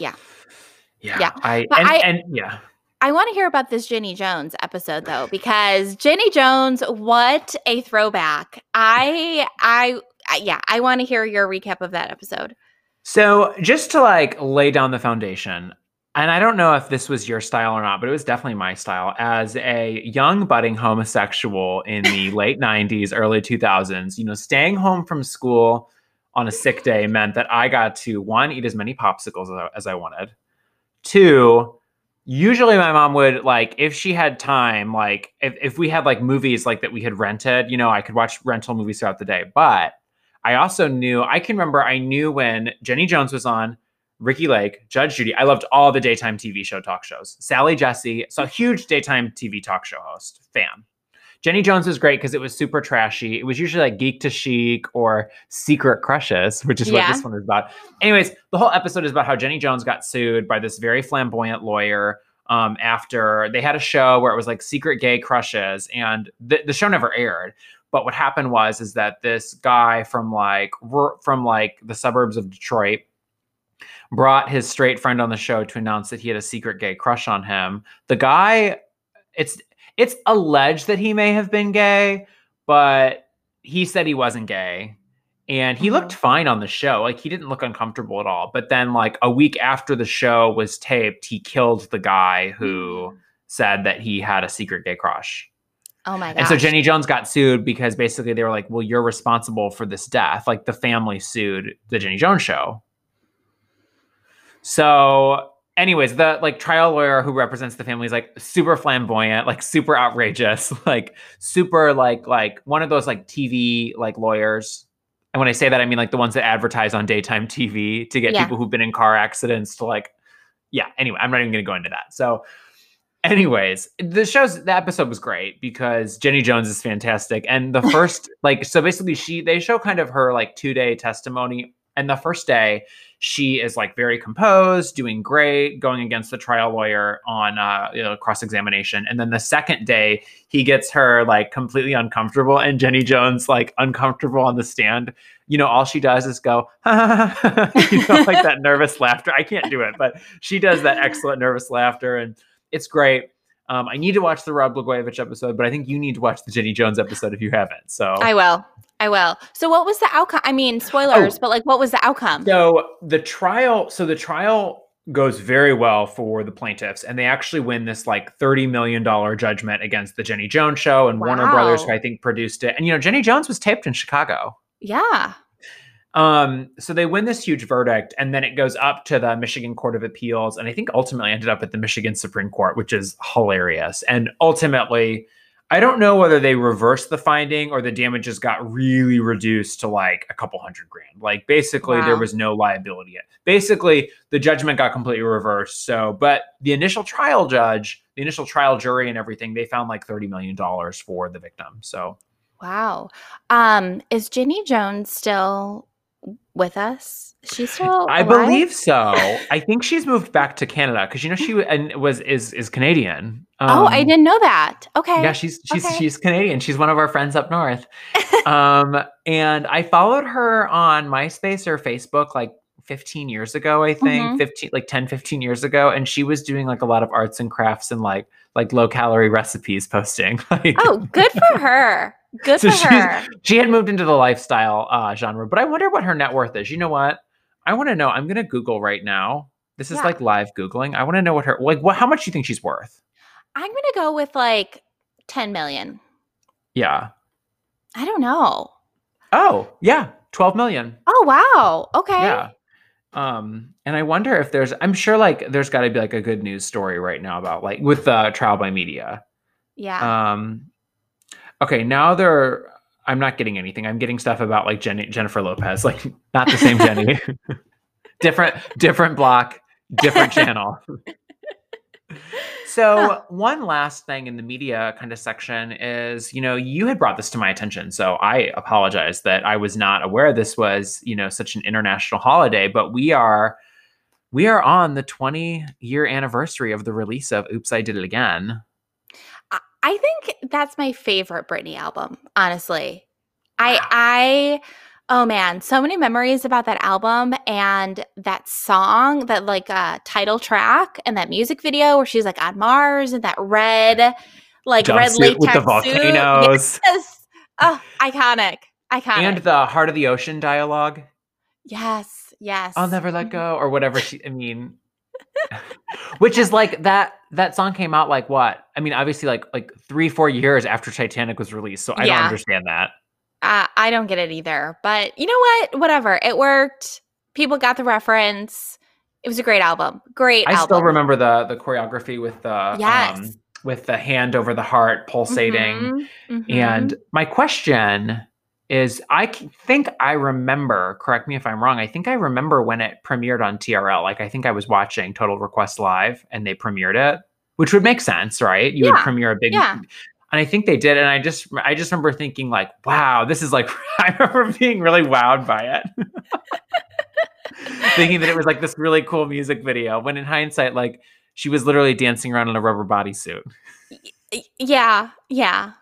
Yeah. 0.00 0.14
Yeah. 1.00 1.30
I 1.42 1.66
But 1.68 1.80
and, 1.80 1.88
I- 1.88 1.96
and 1.98 2.36
yeah. 2.36 2.58
I 3.00 3.10
want 3.10 3.28
to 3.30 3.34
hear 3.34 3.46
about 3.48 3.68
this 3.68 3.86
Jenny 3.88 4.14
Jones 4.14 4.54
episode 4.62 5.04
though, 5.06 5.26
because 5.30 5.96
Jenny 5.96 6.30
Jones, 6.30 6.82
what 6.88 7.54
a 7.66 7.80
throwback. 7.80 8.62
I, 8.74 9.46
I, 9.60 10.00
I 10.28 10.36
yeah, 10.36 10.60
I 10.68 10.78
want 10.80 11.00
to 11.00 11.04
hear 11.04 11.24
your 11.24 11.48
recap 11.48 11.80
of 11.80 11.90
that 11.92 12.10
episode. 12.12 12.54
So 13.02 13.54
just 13.60 13.90
to 13.92 14.00
like 14.00 14.40
lay 14.40 14.70
down 14.70 14.90
the 14.90 14.98
foundation, 14.98 15.74
and 16.14 16.30
I 16.30 16.38
don't 16.38 16.56
know 16.56 16.74
if 16.74 16.88
this 16.88 17.08
was 17.08 17.28
your 17.28 17.40
style 17.40 17.72
or 17.72 17.82
not, 17.82 18.00
but 18.00 18.08
it 18.08 18.12
was 18.12 18.24
definitely 18.24 18.54
my 18.54 18.74
style 18.74 19.14
as 19.18 19.56
a 19.56 20.02
young 20.04 20.44
budding 20.44 20.74
homosexual 20.74 21.80
in 21.82 22.04
the 22.04 22.30
late 22.32 22.60
90s, 22.60 23.12
early 23.16 23.40
2000s, 23.40 24.18
you 24.18 24.24
know, 24.24 24.34
staying 24.34 24.76
home 24.76 25.06
from 25.06 25.22
school 25.22 25.90
on 26.34 26.48
a 26.48 26.52
sick 26.52 26.82
day 26.82 27.06
meant 27.06 27.34
that 27.34 27.50
I 27.50 27.68
got 27.68 27.96
to 27.96 28.20
one, 28.20 28.52
eat 28.52 28.64
as 28.64 28.74
many 28.74 28.94
popsicles 28.94 29.44
as 29.44 29.50
I, 29.50 29.68
as 29.76 29.86
I 29.86 29.94
wanted. 29.94 30.30
Two, 31.02 31.78
usually 32.24 32.76
my 32.76 32.92
mom 32.92 33.14
would 33.14 33.44
like 33.44 33.74
if 33.78 33.94
she 33.94 34.12
had 34.12 34.38
time, 34.38 34.92
like 34.92 35.32
if, 35.40 35.54
if 35.60 35.78
we 35.78 35.88
had 35.88 36.04
like 36.04 36.22
movies 36.22 36.66
like 36.66 36.82
that 36.82 36.92
we 36.92 37.02
had 37.02 37.18
rented, 37.18 37.70
you 37.70 37.76
know, 37.76 37.90
I 37.90 38.02
could 38.02 38.14
watch 38.14 38.38
rental 38.44 38.74
movies 38.74 39.00
throughout 39.00 39.18
the 39.18 39.24
day. 39.24 39.44
But 39.54 39.94
I 40.44 40.54
also 40.54 40.88
knew, 40.88 41.22
I 41.22 41.38
can 41.40 41.56
remember, 41.56 41.82
I 41.82 41.98
knew 41.98 42.32
when 42.32 42.70
Jenny 42.82 43.06
Jones 43.06 43.32
was 43.32 43.46
on, 43.46 43.76
Ricki 44.18 44.46
Lake, 44.48 44.88
Judge 44.88 45.16
Judy. 45.16 45.34
I 45.34 45.42
loved 45.44 45.64
all 45.72 45.90
the 45.90 46.00
daytime 46.00 46.36
TV 46.36 46.64
show 46.64 46.80
talk 46.80 47.02
shows. 47.04 47.36
Sally 47.40 47.74
Jessy, 47.74 48.24
so 48.28 48.46
huge 48.46 48.86
daytime 48.86 49.32
TV 49.36 49.62
talk 49.62 49.84
show 49.84 49.98
host, 50.00 50.46
fan. 50.54 50.84
Jenny 51.42 51.60
Jones 51.60 51.88
was 51.88 51.98
great 51.98 52.20
because 52.20 52.34
it 52.34 52.40
was 52.40 52.56
super 52.56 52.80
trashy. 52.80 53.36
It 53.40 53.44
was 53.44 53.58
usually 53.58 53.82
like 53.82 53.98
Geek 53.98 54.20
to 54.20 54.30
Chic 54.30 54.86
or 54.94 55.28
Secret 55.48 56.00
Crushes, 56.02 56.64
which 56.64 56.80
is 56.80 56.88
Yeah. 56.88 57.08
what 57.08 57.14
this 57.16 57.24
one 57.24 57.34
is 57.34 57.42
about. 57.42 57.70
Anyways, 58.00 58.30
the 58.52 58.58
whole 58.58 58.70
episode 58.70 59.04
is 59.04 59.10
about 59.10 59.26
how 59.26 59.34
Jenny 59.34 59.58
Jones 59.58 59.82
got 59.82 60.04
sued 60.04 60.46
by 60.46 60.60
this 60.60 60.78
very 60.78 61.02
flamboyant 61.02 61.64
lawyer 61.64 62.20
um, 62.46 62.76
after 62.80 63.48
they 63.52 63.60
had 63.60 63.74
a 63.74 63.80
show 63.80 64.20
where 64.20 64.32
it 64.32 64.36
was 64.36 64.46
like 64.46 64.62
secret 64.62 65.00
gay 65.00 65.18
crushes, 65.18 65.88
and 65.92 66.30
the, 66.38 66.60
the 66.64 66.72
show 66.72 66.86
never 66.86 67.12
aired. 67.14 67.54
But 67.92 68.04
what 68.04 68.14
happened 68.14 68.50
was 68.50 68.80
is 68.80 68.94
that 68.94 69.22
this 69.22 69.54
guy 69.54 70.02
from 70.02 70.32
like 70.32 70.72
from 71.22 71.44
like 71.44 71.78
the 71.84 71.94
suburbs 71.94 72.36
of 72.36 72.50
Detroit 72.50 73.00
brought 74.10 74.48
his 74.48 74.68
straight 74.68 74.98
friend 74.98 75.20
on 75.20 75.30
the 75.30 75.36
show 75.36 75.64
to 75.64 75.78
announce 75.78 76.10
that 76.10 76.20
he 76.20 76.28
had 76.28 76.36
a 76.36 76.42
secret 76.42 76.80
gay 76.80 76.94
crush 76.94 77.28
on 77.28 77.42
him. 77.42 77.84
The 78.08 78.16
guy, 78.16 78.80
it's 79.34 79.58
it's 79.96 80.16
alleged 80.26 80.86
that 80.86 80.98
he 80.98 81.12
may 81.12 81.34
have 81.34 81.50
been 81.50 81.70
gay, 81.70 82.26
but 82.66 83.28
he 83.62 83.84
said 83.84 84.06
he 84.06 84.14
wasn't 84.14 84.46
gay. 84.46 84.96
And 85.48 85.76
he 85.76 85.90
looked 85.90 86.12
mm-hmm. 86.12 86.20
fine 86.20 86.48
on 86.48 86.60
the 86.60 86.66
show. 86.66 87.02
Like 87.02 87.20
he 87.20 87.28
didn't 87.28 87.48
look 87.48 87.62
uncomfortable 87.62 88.20
at 88.20 88.26
all. 88.26 88.50
But 88.54 88.70
then 88.70 88.94
like 88.94 89.18
a 89.20 89.30
week 89.30 89.58
after 89.60 89.94
the 89.94 90.06
show 90.06 90.50
was 90.50 90.78
taped, 90.78 91.26
he 91.26 91.40
killed 91.40 91.90
the 91.90 91.98
guy 91.98 92.50
who 92.52 93.12
mm. 93.12 93.18
said 93.48 93.84
that 93.84 94.00
he 94.00 94.20
had 94.20 94.44
a 94.44 94.48
secret 94.48 94.84
gay 94.84 94.96
crush. 94.96 95.51
Oh 96.04 96.18
my 96.18 96.32
god. 96.32 96.38
And 96.40 96.48
so 96.48 96.56
Jenny 96.56 96.82
Jones 96.82 97.06
got 97.06 97.28
sued 97.28 97.64
because 97.64 97.94
basically 97.94 98.32
they 98.32 98.42
were 98.42 98.50
like, 98.50 98.68
"Well, 98.68 98.82
you're 98.82 99.02
responsible 99.02 99.70
for 99.70 99.86
this 99.86 100.06
death." 100.06 100.46
Like 100.46 100.64
the 100.64 100.72
family 100.72 101.20
sued 101.20 101.74
the 101.90 101.98
Jenny 101.98 102.16
Jones 102.16 102.42
show. 102.42 102.82
So, 104.62 105.50
anyways, 105.76 106.16
the 106.16 106.38
like 106.42 106.58
trial 106.58 106.92
lawyer 106.92 107.22
who 107.22 107.32
represents 107.32 107.76
the 107.76 107.84
family 107.84 108.06
is 108.06 108.12
like 108.12 108.32
super 108.38 108.76
flamboyant, 108.76 109.46
like 109.46 109.62
super 109.62 109.96
outrageous, 109.96 110.72
like 110.86 111.14
super 111.38 111.92
like 111.94 112.26
like 112.26 112.60
one 112.64 112.82
of 112.82 112.90
those 112.90 113.06
like 113.06 113.26
TV 113.26 113.92
like 113.96 114.18
lawyers. 114.18 114.86
And 115.34 115.38
when 115.38 115.48
I 115.48 115.52
say 115.52 115.68
that, 115.68 115.80
I 115.80 115.86
mean 115.86 115.98
like 115.98 116.10
the 116.10 116.16
ones 116.18 116.34
that 116.34 116.44
advertise 116.44 116.94
on 116.94 117.06
daytime 117.06 117.46
TV 117.48 118.08
to 118.10 118.20
get 118.20 118.34
Yeah. 118.34 118.44
people 118.44 118.56
who've 118.56 118.70
been 118.70 118.82
in 118.82 118.92
car 118.92 119.16
accidents 119.16 119.76
to 119.76 119.86
like, 119.86 120.10
yeah. 120.70 120.86
Anyway, 120.98 121.18
I'm 121.20 121.30
not 121.30 121.40
even 121.40 121.52
going 121.52 121.64
to 121.64 121.66
go 121.68 121.74
into 121.74 121.88
that. 121.88 122.12
So, 122.12 122.44
anyways, 123.24 123.88
the 123.98 124.24
show's 124.24 124.64
the 124.64 124.74
episode 124.74 125.08
was 125.08 125.18
great 125.18 125.60
because 125.60 126.18
Jenny 126.18 126.42
Jones 126.42 126.68
is 126.68 126.82
fantastic, 126.82 127.44
and 127.48 127.74
the 127.74 127.82
first 127.90 128.30
like 128.42 128.64
so 128.64 128.82
basically 128.82 129.14
she 129.14 129.40
they 129.40 129.60
show 129.60 129.78
kind 129.78 129.98
of 129.98 130.10
her 130.10 130.32
like 130.32 130.56
two 130.56 130.74
day 130.74 130.94
testimony, 130.94 131.74
and 131.96 132.08
the 132.08 132.16
first 132.16 132.46
day 132.46 132.84
she 133.24 133.60
is 133.60 133.76
like 133.76 133.94
very 133.94 134.18
composed, 134.18 134.96
doing 134.96 135.22
great, 135.22 135.78
going 135.78 136.00
against 136.00 136.32
the 136.32 136.38
trial 136.38 136.72
lawyer 136.72 137.20
on 137.24 137.56
uh, 137.56 137.88
you 137.94 138.02
know, 138.02 138.16
cross 138.16 138.42
examination, 138.42 139.06
and 139.08 139.20
then 139.20 139.30
the 139.30 139.38
second 139.38 139.86
day 139.86 140.24
he 140.48 140.64
gets 140.64 140.90
her 140.90 141.24
like 141.24 141.52
completely 141.52 141.92
uncomfortable, 141.92 142.58
and 142.58 142.80
Jenny 142.80 143.02
Jones 143.02 143.48
like 143.48 143.72
uncomfortable 143.78 144.40
on 144.40 144.56
the 144.56 144.64
stand. 144.64 145.12
You 145.48 145.58
know, 145.58 145.66
all 145.66 145.84
she 145.84 146.00
does 146.00 146.24
is 146.24 146.40
go, 146.40 146.68
you 146.86 146.92
know, 146.92 148.24
like 148.26 148.42
that 148.42 148.58
nervous 148.60 149.00
laughter. 149.00 149.32
I 149.36 149.42
can't 149.42 149.70
do 149.70 149.82
it, 149.82 149.94
but 149.98 150.14
she 150.40 150.58
does 150.58 150.82
that 150.82 150.98
excellent 150.98 151.38
nervous 151.38 151.70
laughter, 151.70 152.16
and 152.16 152.36
it's 152.72 152.86
great. 152.86 153.26
Um, 153.68 153.88
I 153.88 153.96
need 153.96 154.12
to 154.12 154.20
watch 154.20 154.44
the 154.44 154.52
Rob 154.52 154.74
Blagojevich 154.74 155.18
episode, 155.20 155.56
but 155.56 155.64
I 155.64 155.70
think 155.70 155.88
you 155.88 155.98
need 155.98 156.16
to 156.16 156.20
watch 156.20 156.40
the 156.44 156.50
Jenny 156.52 156.72
Jones 156.72 156.98
episode 156.98 157.32
if 157.32 157.40
you 157.40 157.50
haven't. 157.50 157.90
So, 157.90 158.06
I 158.20 158.34
will. 158.34 158.64
I 159.00 159.08
will. 159.08 159.36
So 159.52 159.68
what 159.70 159.86
was 159.86 159.98
the 159.98 160.08
outcome? 160.12 160.40
I 160.44 160.52
mean, 160.52 160.78
spoilers, 160.80 161.36
Oh. 161.36 161.38
but 161.40 161.50
like 161.50 161.62
what 161.64 161.78
was 161.78 161.90
the 161.92 162.04
outcome? 162.04 162.44
so 162.44 162.88
the 163.02 163.18
trial, 163.18 163.88
so 163.90 164.04
the 164.06 164.14
trial 164.16 164.84
goes 165.10 165.40
very 165.40 165.74
well 165.74 166.06
for 166.06 166.44
the 166.44 166.52
plaintiffs, 166.52 167.02
and 167.02 167.18
they 167.18 167.24
actually 167.24 167.60
win 167.60 167.84
this 167.84 168.06
like 168.06 168.36
thirty 168.38 168.66
million 168.66 169.02
dollar 169.02 169.34
judgment 169.34 169.82
against 169.82 170.16
the 170.16 170.22
Jenny 170.22 170.46
Jones 170.48 170.78
show 170.78 171.08
and 171.08 171.18
Warner 171.18 171.50
Brothers, 171.50 171.82
who 171.82 171.90
I 171.92 171.98
think 171.98 172.20
produced 172.20 172.62
it. 172.62 172.74
And 172.76 172.86
you 172.86 172.92
know, 172.92 172.98
Jenny 172.98 173.22
Jones 173.22 173.48
was 173.48 173.58
taped 173.58 173.86
in 173.86 173.92
Chicago. 173.92 174.56
Yeah. 174.80 175.32
Um, 176.14 176.70
so 176.78 176.92
they 176.92 177.06
win 177.06 177.24
this 177.24 177.44
huge 177.44 177.66
verdict, 177.66 178.14
and 178.18 178.34
then 178.34 178.44
it 178.44 178.54
goes 178.54 178.76
up 178.76 179.04
to 179.06 179.18
the 179.18 179.36
Michigan 179.36 179.74
Court 179.74 179.96
of 179.96 180.02
Appeals, 180.02 180.58
and 180.58 180.68
I 180.68 180.72
think 180.72 180.90
ultimately 180.92 181.32
ended 181.32 181.48
up 181.48 181.62
at 181.62 181.72
the 181.72 181.78
Michigan 181.78 182.14
Supreme 182.14 182.50
Court, 182.50 182.76
which 182.76 182.92
is 182.92 183.16
hilarious. 183.32 184.02
And 184.04 184.30
ultimately, 184.40 185.26
I 185.70 185.80
don't 185.80 185.98
know 185.98 186.16
whether 186.16 186.38
they 186.38 186.54
reversed 186.54 187.08
the 187.08 187.16
finding 187.16 187.70
or 187.70 187.80
the 187.80 187.90
damages 187.90 188.38
got 188.38 188.70
really 188.70 189.20
reduced 189.20 189.80
to 189.80 189.88
like 189.88 190.26
a 190.28 190.34
couple 190.34 190.58
hundred 190.58 190.90
grand. 190.90 191.22
Like 191.22 191.46
basically, 191.46 191.98
there 192.02 192.18
was 192.18 192.34
no 192.34 192.54
liability. 192.54 193.16
Basically, 193.44 194.10
the 194.28 194.38
judgment 194.38 194.76
got 194.76 194.92
completely 194.92 195.22
reversed. 195.22 195.86
So, 195.86 196.14
but 196.20 196.42
the 196.60 196.74
initial 196.74 197.04
trial 197.04 197.46
judge, 197.48 198.04
the 198.16 198.22
initial 198.22 198.44
trial 198.44 198.76
jury, 198.76 199.08
and 199.08 199.16
everything, 199.16 199.54
they 199.54 199.64
found 199.64 199.88
like 199.88 200.06
thirty 200.06 200.26
million 200.26 200.56
dollars 200.56 201.00
for 201.00 201.30
the 201.30 201.38
victim. 201.38 201.78
So 201.80 202.18
Wow. 202.62 203.08
Um, 203.50 204.02
is 204.10 204.28
Jenny 204.28 204.62
Jones 204.64 205.10
still 205.10 205.88
with 206.54 206.76
us? 206.76 207.34
She's 207.44 207.70
still 207.72 208.06
I 208.08 208.20
alive? 208.20 208.28
believe 208.46 208.72
so. 208.72 209.12
I 209.50 209.58
think 209.60 209.82
she's 209.82 210.06
moved 210.06 210.30
back 210.32 210.56
to 210.56 210.66
Canada 210.66 211.06
because 211.08 211.24
you 211.24 211.30
know 211.30 211.36
she 211.36 211.60
and 211.68 211.94
was 211.96 212.20
is 212.20 212.52
is 212.52 212.68
Canadian. 212.68 213.46
oh, 213.60 213.86
I 213.86 214.00
Um, 214.02 214.06
didn't 214.06 214.24
know 214.24 214.38
that. 214.40 214.86
Okay. 214.96 215.22
Yeah, 215.22 215.32
she's 215.32 215.60
she's 215.72 215.84
Okay. 215.84 215.94
she's 215.96 216.16
Canadian. 216.18 216.60
She's 216.60 216.78
one 216.78 216.90
of 216.90 216.98
our 216.98 217.08
friends 217.08 217.34
up 217.36 217.50
north. 217.50 217.86
um, 218.46 219.02
and 219.26 219.66
I 219.66 219.82
followed 219.82 220.24
her 220.24 220.68
on 220.68 221.08
MySpace 221.08 221.66
or 221.66 221.78
Facebook 221.78 222.34
like 222.34 222.52
15 222.84 223.28
years 223.28 223.54
ago, 223.54 223.82
I 223.84 223.94
think, 223.94 224.24
Mhm. 224.32 224.38
15 224.38 224.70
like 224.72 224.86
10 224.86 225.06
15 225.06 225.40
years 225.42 225.62
ago 225.64 225.90
and 225.90 226.08
she 226.08 226.22
was 226.22 226.42
doing 226.42 226.66
like 226.66 226.82
a 226.82 226.86
lot 226.86 227.02
of 227.02 227.10
arts 227.12 227.38
and 227.40 227.50
crafts 227.50 227.90
and 227.90 228.00
like 228.00 228.26
like 228.54 228.72
low 228.72 228.86
calorie 228.88 229.28
recipes 229.30 229.86
posting. 229.86 230.38
Like 230.50 230.76
oh, 230.80 230.98
good 231.12 231.30
for 231.32 231.58
her. 231.58 232.14
Good 232.44 232.60
So 232.60 232.70
for 232.70 232.88
her. 232.88 233.26
she 233.42 233.56
had 233.56 233.68
moved 233.70 233.88
into 233.88 234.04
the 234.04 234.12
lifestyle 234.16 234.88
uh, 234.90 235.14
genre, 235.14 235.46
but 235.46 235.58
I 235.58 235.64
wonder 235.64 235.88
what 235.90 236.04
her 236.04 236.14
net 236.14 236.32
worth 236.32 236.56
is. 236.56 236.70
You 236.70 236.76
know 236.78 236.88
what? 236.88 237.20
I 237.66 237.74
want 237.74 237.88
to 237.88 237.94
know. 237.94 238.08
I'm 238.08 238.26
gonna 238.26 238.42
Google 238.42 238.80
right 238.80 239.02
now. 239.04 239.48
This 239.78 239.90
is 239.90 239.98
Yeah. 239.98 240.04
like 240.04 240.20
live 240.20 240.50
googling. 240.58 240.94
I 240.94 241.02
want 241.04 241.16
to 241.16 241.22
know 241.22 241.34
what 241.34 241.44
her 241.46 241.56
like. 241.60 241.80
What? 241.80 241.96
How 241.96 242.06
much 242.06 242.24
do 242.24 242.28
you 242.28 242.32
think 242.32 242.46
she's 242.46 242.62
worth? 242.62 243.00
I'm 243.54 243.68
gonna 243.68 243.94
go 243.94 244.12
with 244.14 244.34
like 244.34 244.82
10 245.28 245.52
million. 245.52 246.00
Yeah. 246.74 247.08
I 247.94 248.04
don't 248.06 248.20
know. 248.20 248.70
Oh, 249.32 249.68
yeah. 249.80 250.08
Twelve 250.32 250.56
million. 250.56 250.96
Oh 251.06 251.24
wow. 251.26 251.90
Okay. 251.94 252.12
Yeah. 252.22 252.50
Um, 253.12 253.74
and 253.84 253.94
I 253.94 254.02
wonder 254.02 254.36
if 254.36 254.52
there's. 254.52 254.72
I'm 254.80 254.94
sure 254.94 255.18
like 255.18 255.50
there's 255.50 255.68
got 255.68 255.82
to 255.82 255.90
be 255.90 256.00
like 256.00 256.14
a 256.14 256.22
good 256.22 256.42
news 256.42 256.64
story 256.64 256.98
right 256.98 257.20
now 257.20 257.38
about 257.38 257.62
like 257.62 257.80
with 257.80 258.08
uh, 258.08 258.30
trial 258.30 258.56
by 258.56 258.70
media. 258.70 259.24
Yeah. 259.76 260.32
Um, 260.32 260.70
okay, 261.60 261.84
now 261.84 262.14
they're. 262.14 262.70
I'm 263.06 263.18
not 263.18 263.36
getting 263.36 263.58
anything. 263.58 263.86
I'm 263.86 263.98
getting 263.98 264.18
stuff 264.18 264.40
about 264.40 264.64
like 264.64 264.80
Jenny, 264.80 265.06
Jennifer 265.06 265.42
Lopez, 265.42 265.84
like 265.84 266.04
not 266.32 266.50
the 266.50 266.56
same 266.56 266.78
Jenny, 266.78 267.18
different 268.20 268.56
different 268.78 269.16
block, 269.16 269.60
different 270.00 270.32
channel. 270.32 270.78
So 272.66 273.22
one 273.28 273.64
last 273.66 274.06
thing 274.06 274.26
in 274.26 274.36
the 274.36 274.42
media 274.42 274.94
kind 274.98 275.12
of 275.12 275.18
section 275.18 275.72
is, 275.72 276.32
you 276.32 276.40
know, 276.40 276.56
you 276.56 276.86
had 276.86 276.98
brought 276.98 277.16
this 277.16 277.30
to 277.30 277.38
my 277.38 277.50
attention, 277.50 277.90
so 277.90 278.14
I 278.16 278.50
apologize 278.54 279.22
that 279.22 279.44
I 279.44 279.56
was 279.56 279.76
not 279.76 280.02
aware 280.04 280.32
this 280.32 280.56
was, 280.56 281.00
you 281.02 281.14
know, 281.14 281.28
such 281.28 281.54
an 281.54 281.62
international 281.64 282.20
holiday. 282.20 282.68
But 282.68 282.92
we 282.92 283.12
are, 283.12 283.56
we 284.30 284.46
are 284.46 284.62
on 284.62 284.94
the 284.94 285.02
20 285.02 285.66
year 285.80 286.06
anniversary 286.06 286.72
of 286.72 286.84
the 286.84 286.92
release 286.92 287.32
of 287.32 287.46
"Oops, 287.52 287.70
I 287.72 287.82
Did 287.82 287.96
It 287.96 288.04
Again." 288.04 288.62
I- 289.50 289.60
I 289.82 289.98
think 289.98 290.50
that's 290.50 290.78
my 290.78 290.92
favorite 290.92 291.48
Britney 291.48 291.76
album, 291.76 292.16
honestly. 292.36 293.06
I 293.58 293.80
I 293.90 294.60
oh 295.12 295.26
man, 295.26 295.60
so 295.60 295.82
many 295.82 295.98
memories 295.98 296.46
about 296.46 296.64
that 296.64 296.82
album 296.82 297.34
and 297.46 298.02
that 298.16 298.48
song, 298.48 299.26
that 299.26 299.44
like 299.44 299.68
uh 299.68 299.98
title 300.04 300.38
track 300.38 300.98
and 301.04 301.16
that 301.18 301.28
music 301.28 301.60
video 301.60 301.98
where 301.98 302.06
she's 302.06 302.24
like 302.24 302.42
on 302.42 302.58
Mars 302.58 303.12
and 303.12 303.22
that 303.22 303.36
red 303.38 304.14
like 304.64 304.88
red 304.88 305.10
Jumpsuit 305.10 305.18
latex 305.18 305.38
with 305.38 305.52
the 305.52 305.52
suit. 305.52 305.64
volcanoes 305.64 306.80
Yes. 306.84 307.26
Oh, 307.60 307.80
iconic. 308.00 308.56
Iconic. 308.90 309.18
and 309.18 309.38
the 309.38 309.66
"Heart 309.66 309.90
of 309.90 309.94
the 309.94 310.06
Ocean" 310.06 310.40
dialogue. 310.40 311.02
yes, 311.64 312.32
yes. 312.40 312.72
I'll 312.76 312.88
never 312.88 313.12
let 313.12 313.30
go, 313.30 313.56
or 313.56 313.68
whatever 313.68 314.00
she. 314.00 314.24
I 314.24 314.30
mean, 314.30 314.74
which 316.18 316.38
is 316.38 316.52
like 316.52 316.82
that. 316.84 317.14
That 317.32 317.54
song 317.54 317.72
came 317.74 317.94
out 317.94 318.08
like 318.08 318.28
what? 318.28 318.66
I 318.76 318.80
mean, 318.80 318.92
obviously, 318.92 319.26
like 319.26 319.44
like 319.52 319.72
three, 319.88 320.08
four 320.08 320.28
years 320.28 320.66
after 320.66 320.90
Titanic 320.90 321.38
was 321.38 321.52
released. 321.52 321.84
So 321.84 321.94
I 321.96 322.06
don't 322.06 322.16
understand 322.16 322.64
that. 322.66 322.90
Uh, 323.42 323.66
I 323.76 323.90
don't 323.90 324.06
get 324.06 324.18
it 324.18 324.30
either. 324.30 324.78
But 324.82 325.18
you 325.18 325.26
know 325.26 325.38
what? 325.38 325.80
Whatever. 325.80 326.18
It 326.22 326.38
worked. 326.38 327.02
People 327.34 327.58
got 327.58 327.76
the 327.76 327.84
reference. 327.84 328.78
It 329.22 329.28
was 329.28 329.38
a 329.38 329.42
great 329.42 329.62
album. 329.62 330.00
Great 330.14 330.48
I 330.48 330.52
album. 330.52 330.64
still 330.66 330.82
remember 330.82 331.16
the 331.16 331.44
the 331.44 331.56
choreography 331.56 332.20
with 332.20 332.40
the 332.42 332.76
Yes. 332.78 333.18
um, 333.18 333.34
with 333.64 333.86
the 333.86 333.96
hand 333.96 334.34
over 334.34 334.54
the 334.54 334.62
heart 334.62 335.06
pulsating. 335.08 335.76
Mhm, 336.28 336.44
mhm. 336.46 336.52
And 336.54 336.94
my 337.12 337.24
question 337.24 338.20
is 338.68 339.02
I 339.10 339.26
think 339.26 339.88
I 340.00 340.12
remember, 340.12 340.98
correct 341.00 341.28
me 341.28 341.36
if 341.36 341.46
I'm 341.46 341.62
wrong, 341.62 341.78
I 341.78 341.86
think 341.86 342.08
I 342.08 342.14
remember 342.14 342.62
when 342.62 342.80
it 342.80 342.98
premiered 343.04 343.44
on 343.44 343.58
TRL. 343.58 344.02
Like 344.02 344.20
I 344.20 344.28
think 344.28 344.46
I 344.46 344.50
was 344.50 344.66
watching 344.66 345.14
Total 345.14 345.38
Request 345.38 345.78
Live 345.78 346.24
and 346.30 346.46
they 346.46 346.54
premiered 346.54 346.96
it, 346.96 347.20
which 347.56 347.72
would 347.72 347.82
make 347.82 348.00
sense, 348.00 348.40
right? 348.40 348.72
You 348.72 348.86
yeah. 348.86 348.90
would 348.92 349.00
premiere 349.00 349.30
a 349.32 349.36
big 349.38 349.52
yeah. 349.52 349.78
And 350.32 350.40
I 350.40 350.44
think 350.46 350.66
they 350.66 350.78
did. 350.78 350.96
And 350.96 351.06
I 351.06 351.18
just 351.18 351.46
I 351.64 351.74
just 351.74 351.92
remember 351.92 352.12
thinking 352.12 352.50
like, 352.50 352.70
wow, 352.84 353.24
this 353.24 353.42
is 353.42 353.52
like 353.52 353.68
I 353.98 354.16
remember 354.18 354.58
being 354.58 354.80
really 354.80 355.02
wowed 355.02 355.46
by 355.46 355.80
it. 355.80 356.06
thinking 357.96 358.20
that 358.20 358.28
it 358.28 358.36
was 358.36 358.46
like 358.46 358.60
this 358.60 358.74
really 358.78 359.02
cool 359.02 359.26
music 359.26 359.62
video 359.62 360.00
when 360.00 360.16
in 360.16 360.24
hindsight, 360.24 360.74
like 360.74 361.00
she 361.34 361.48
was 361.48 361.66
literally 361.66 361.94
dancing 361.94 362.32
around 362.32 362.48
in 362.48 362.56
a 362.56 362.60
rubber 362.60 362.84
bodysuit. 362.84 363.42
Yeah, 364.58 365.10
yeah. 365.28 365.72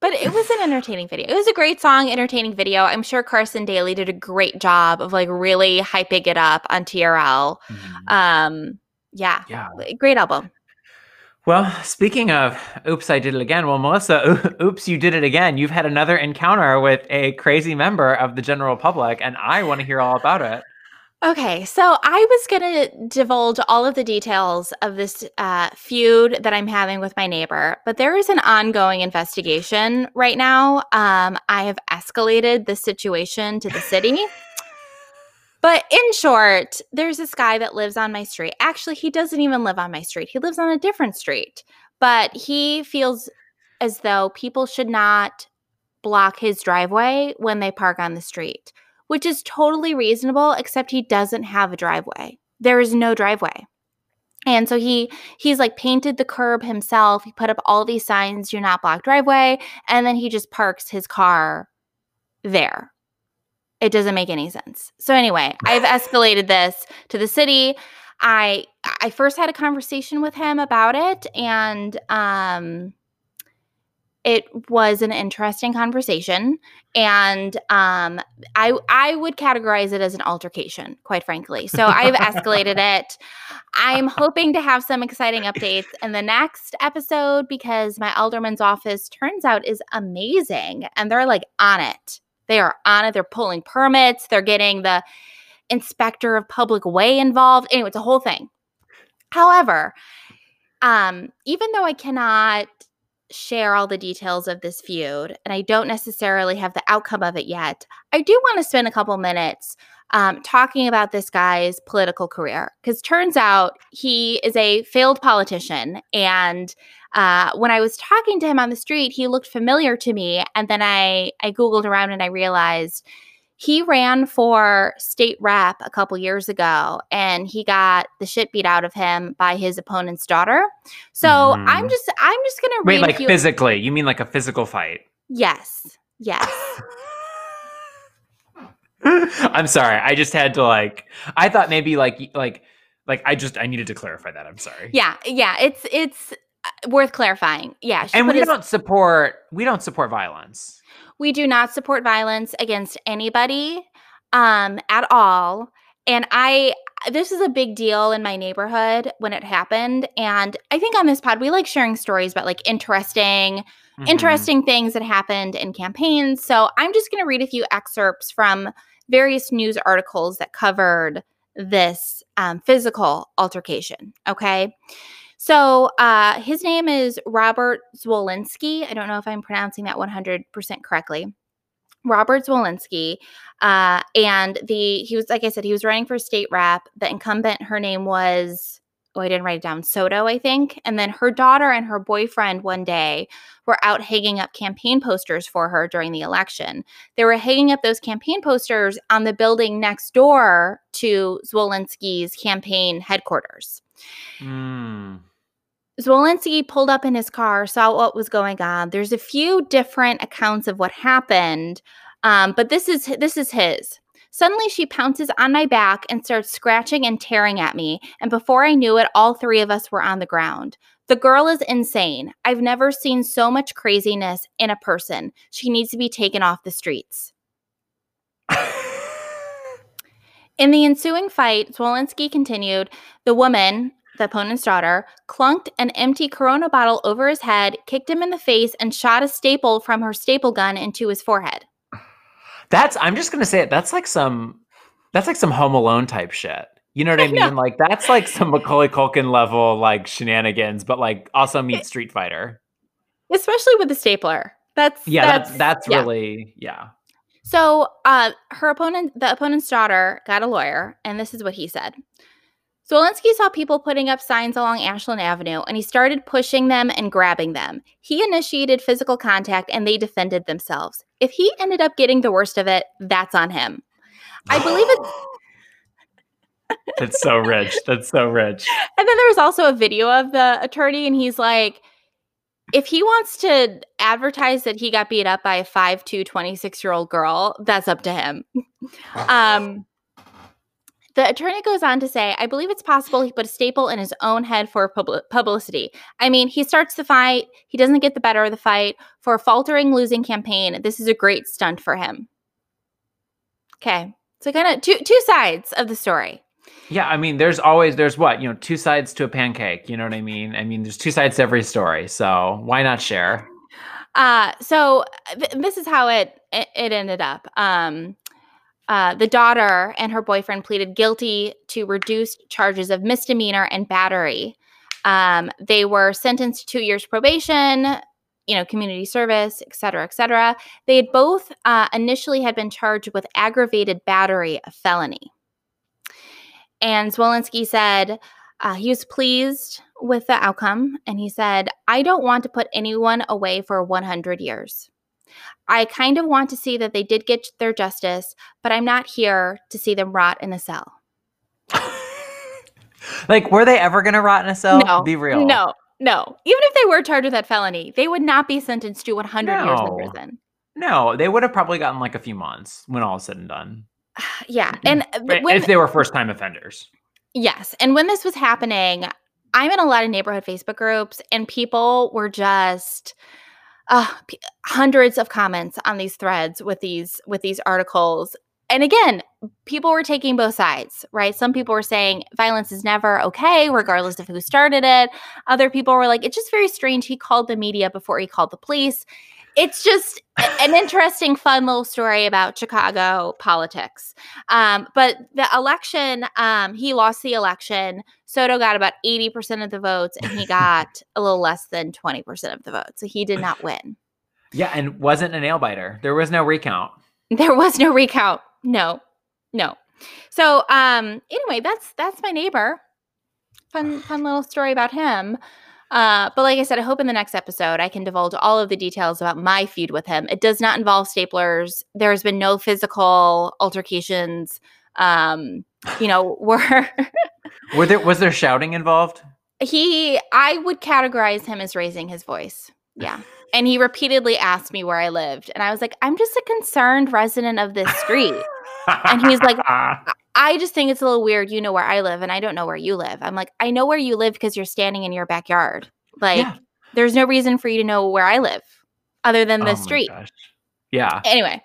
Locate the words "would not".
358.08-358.48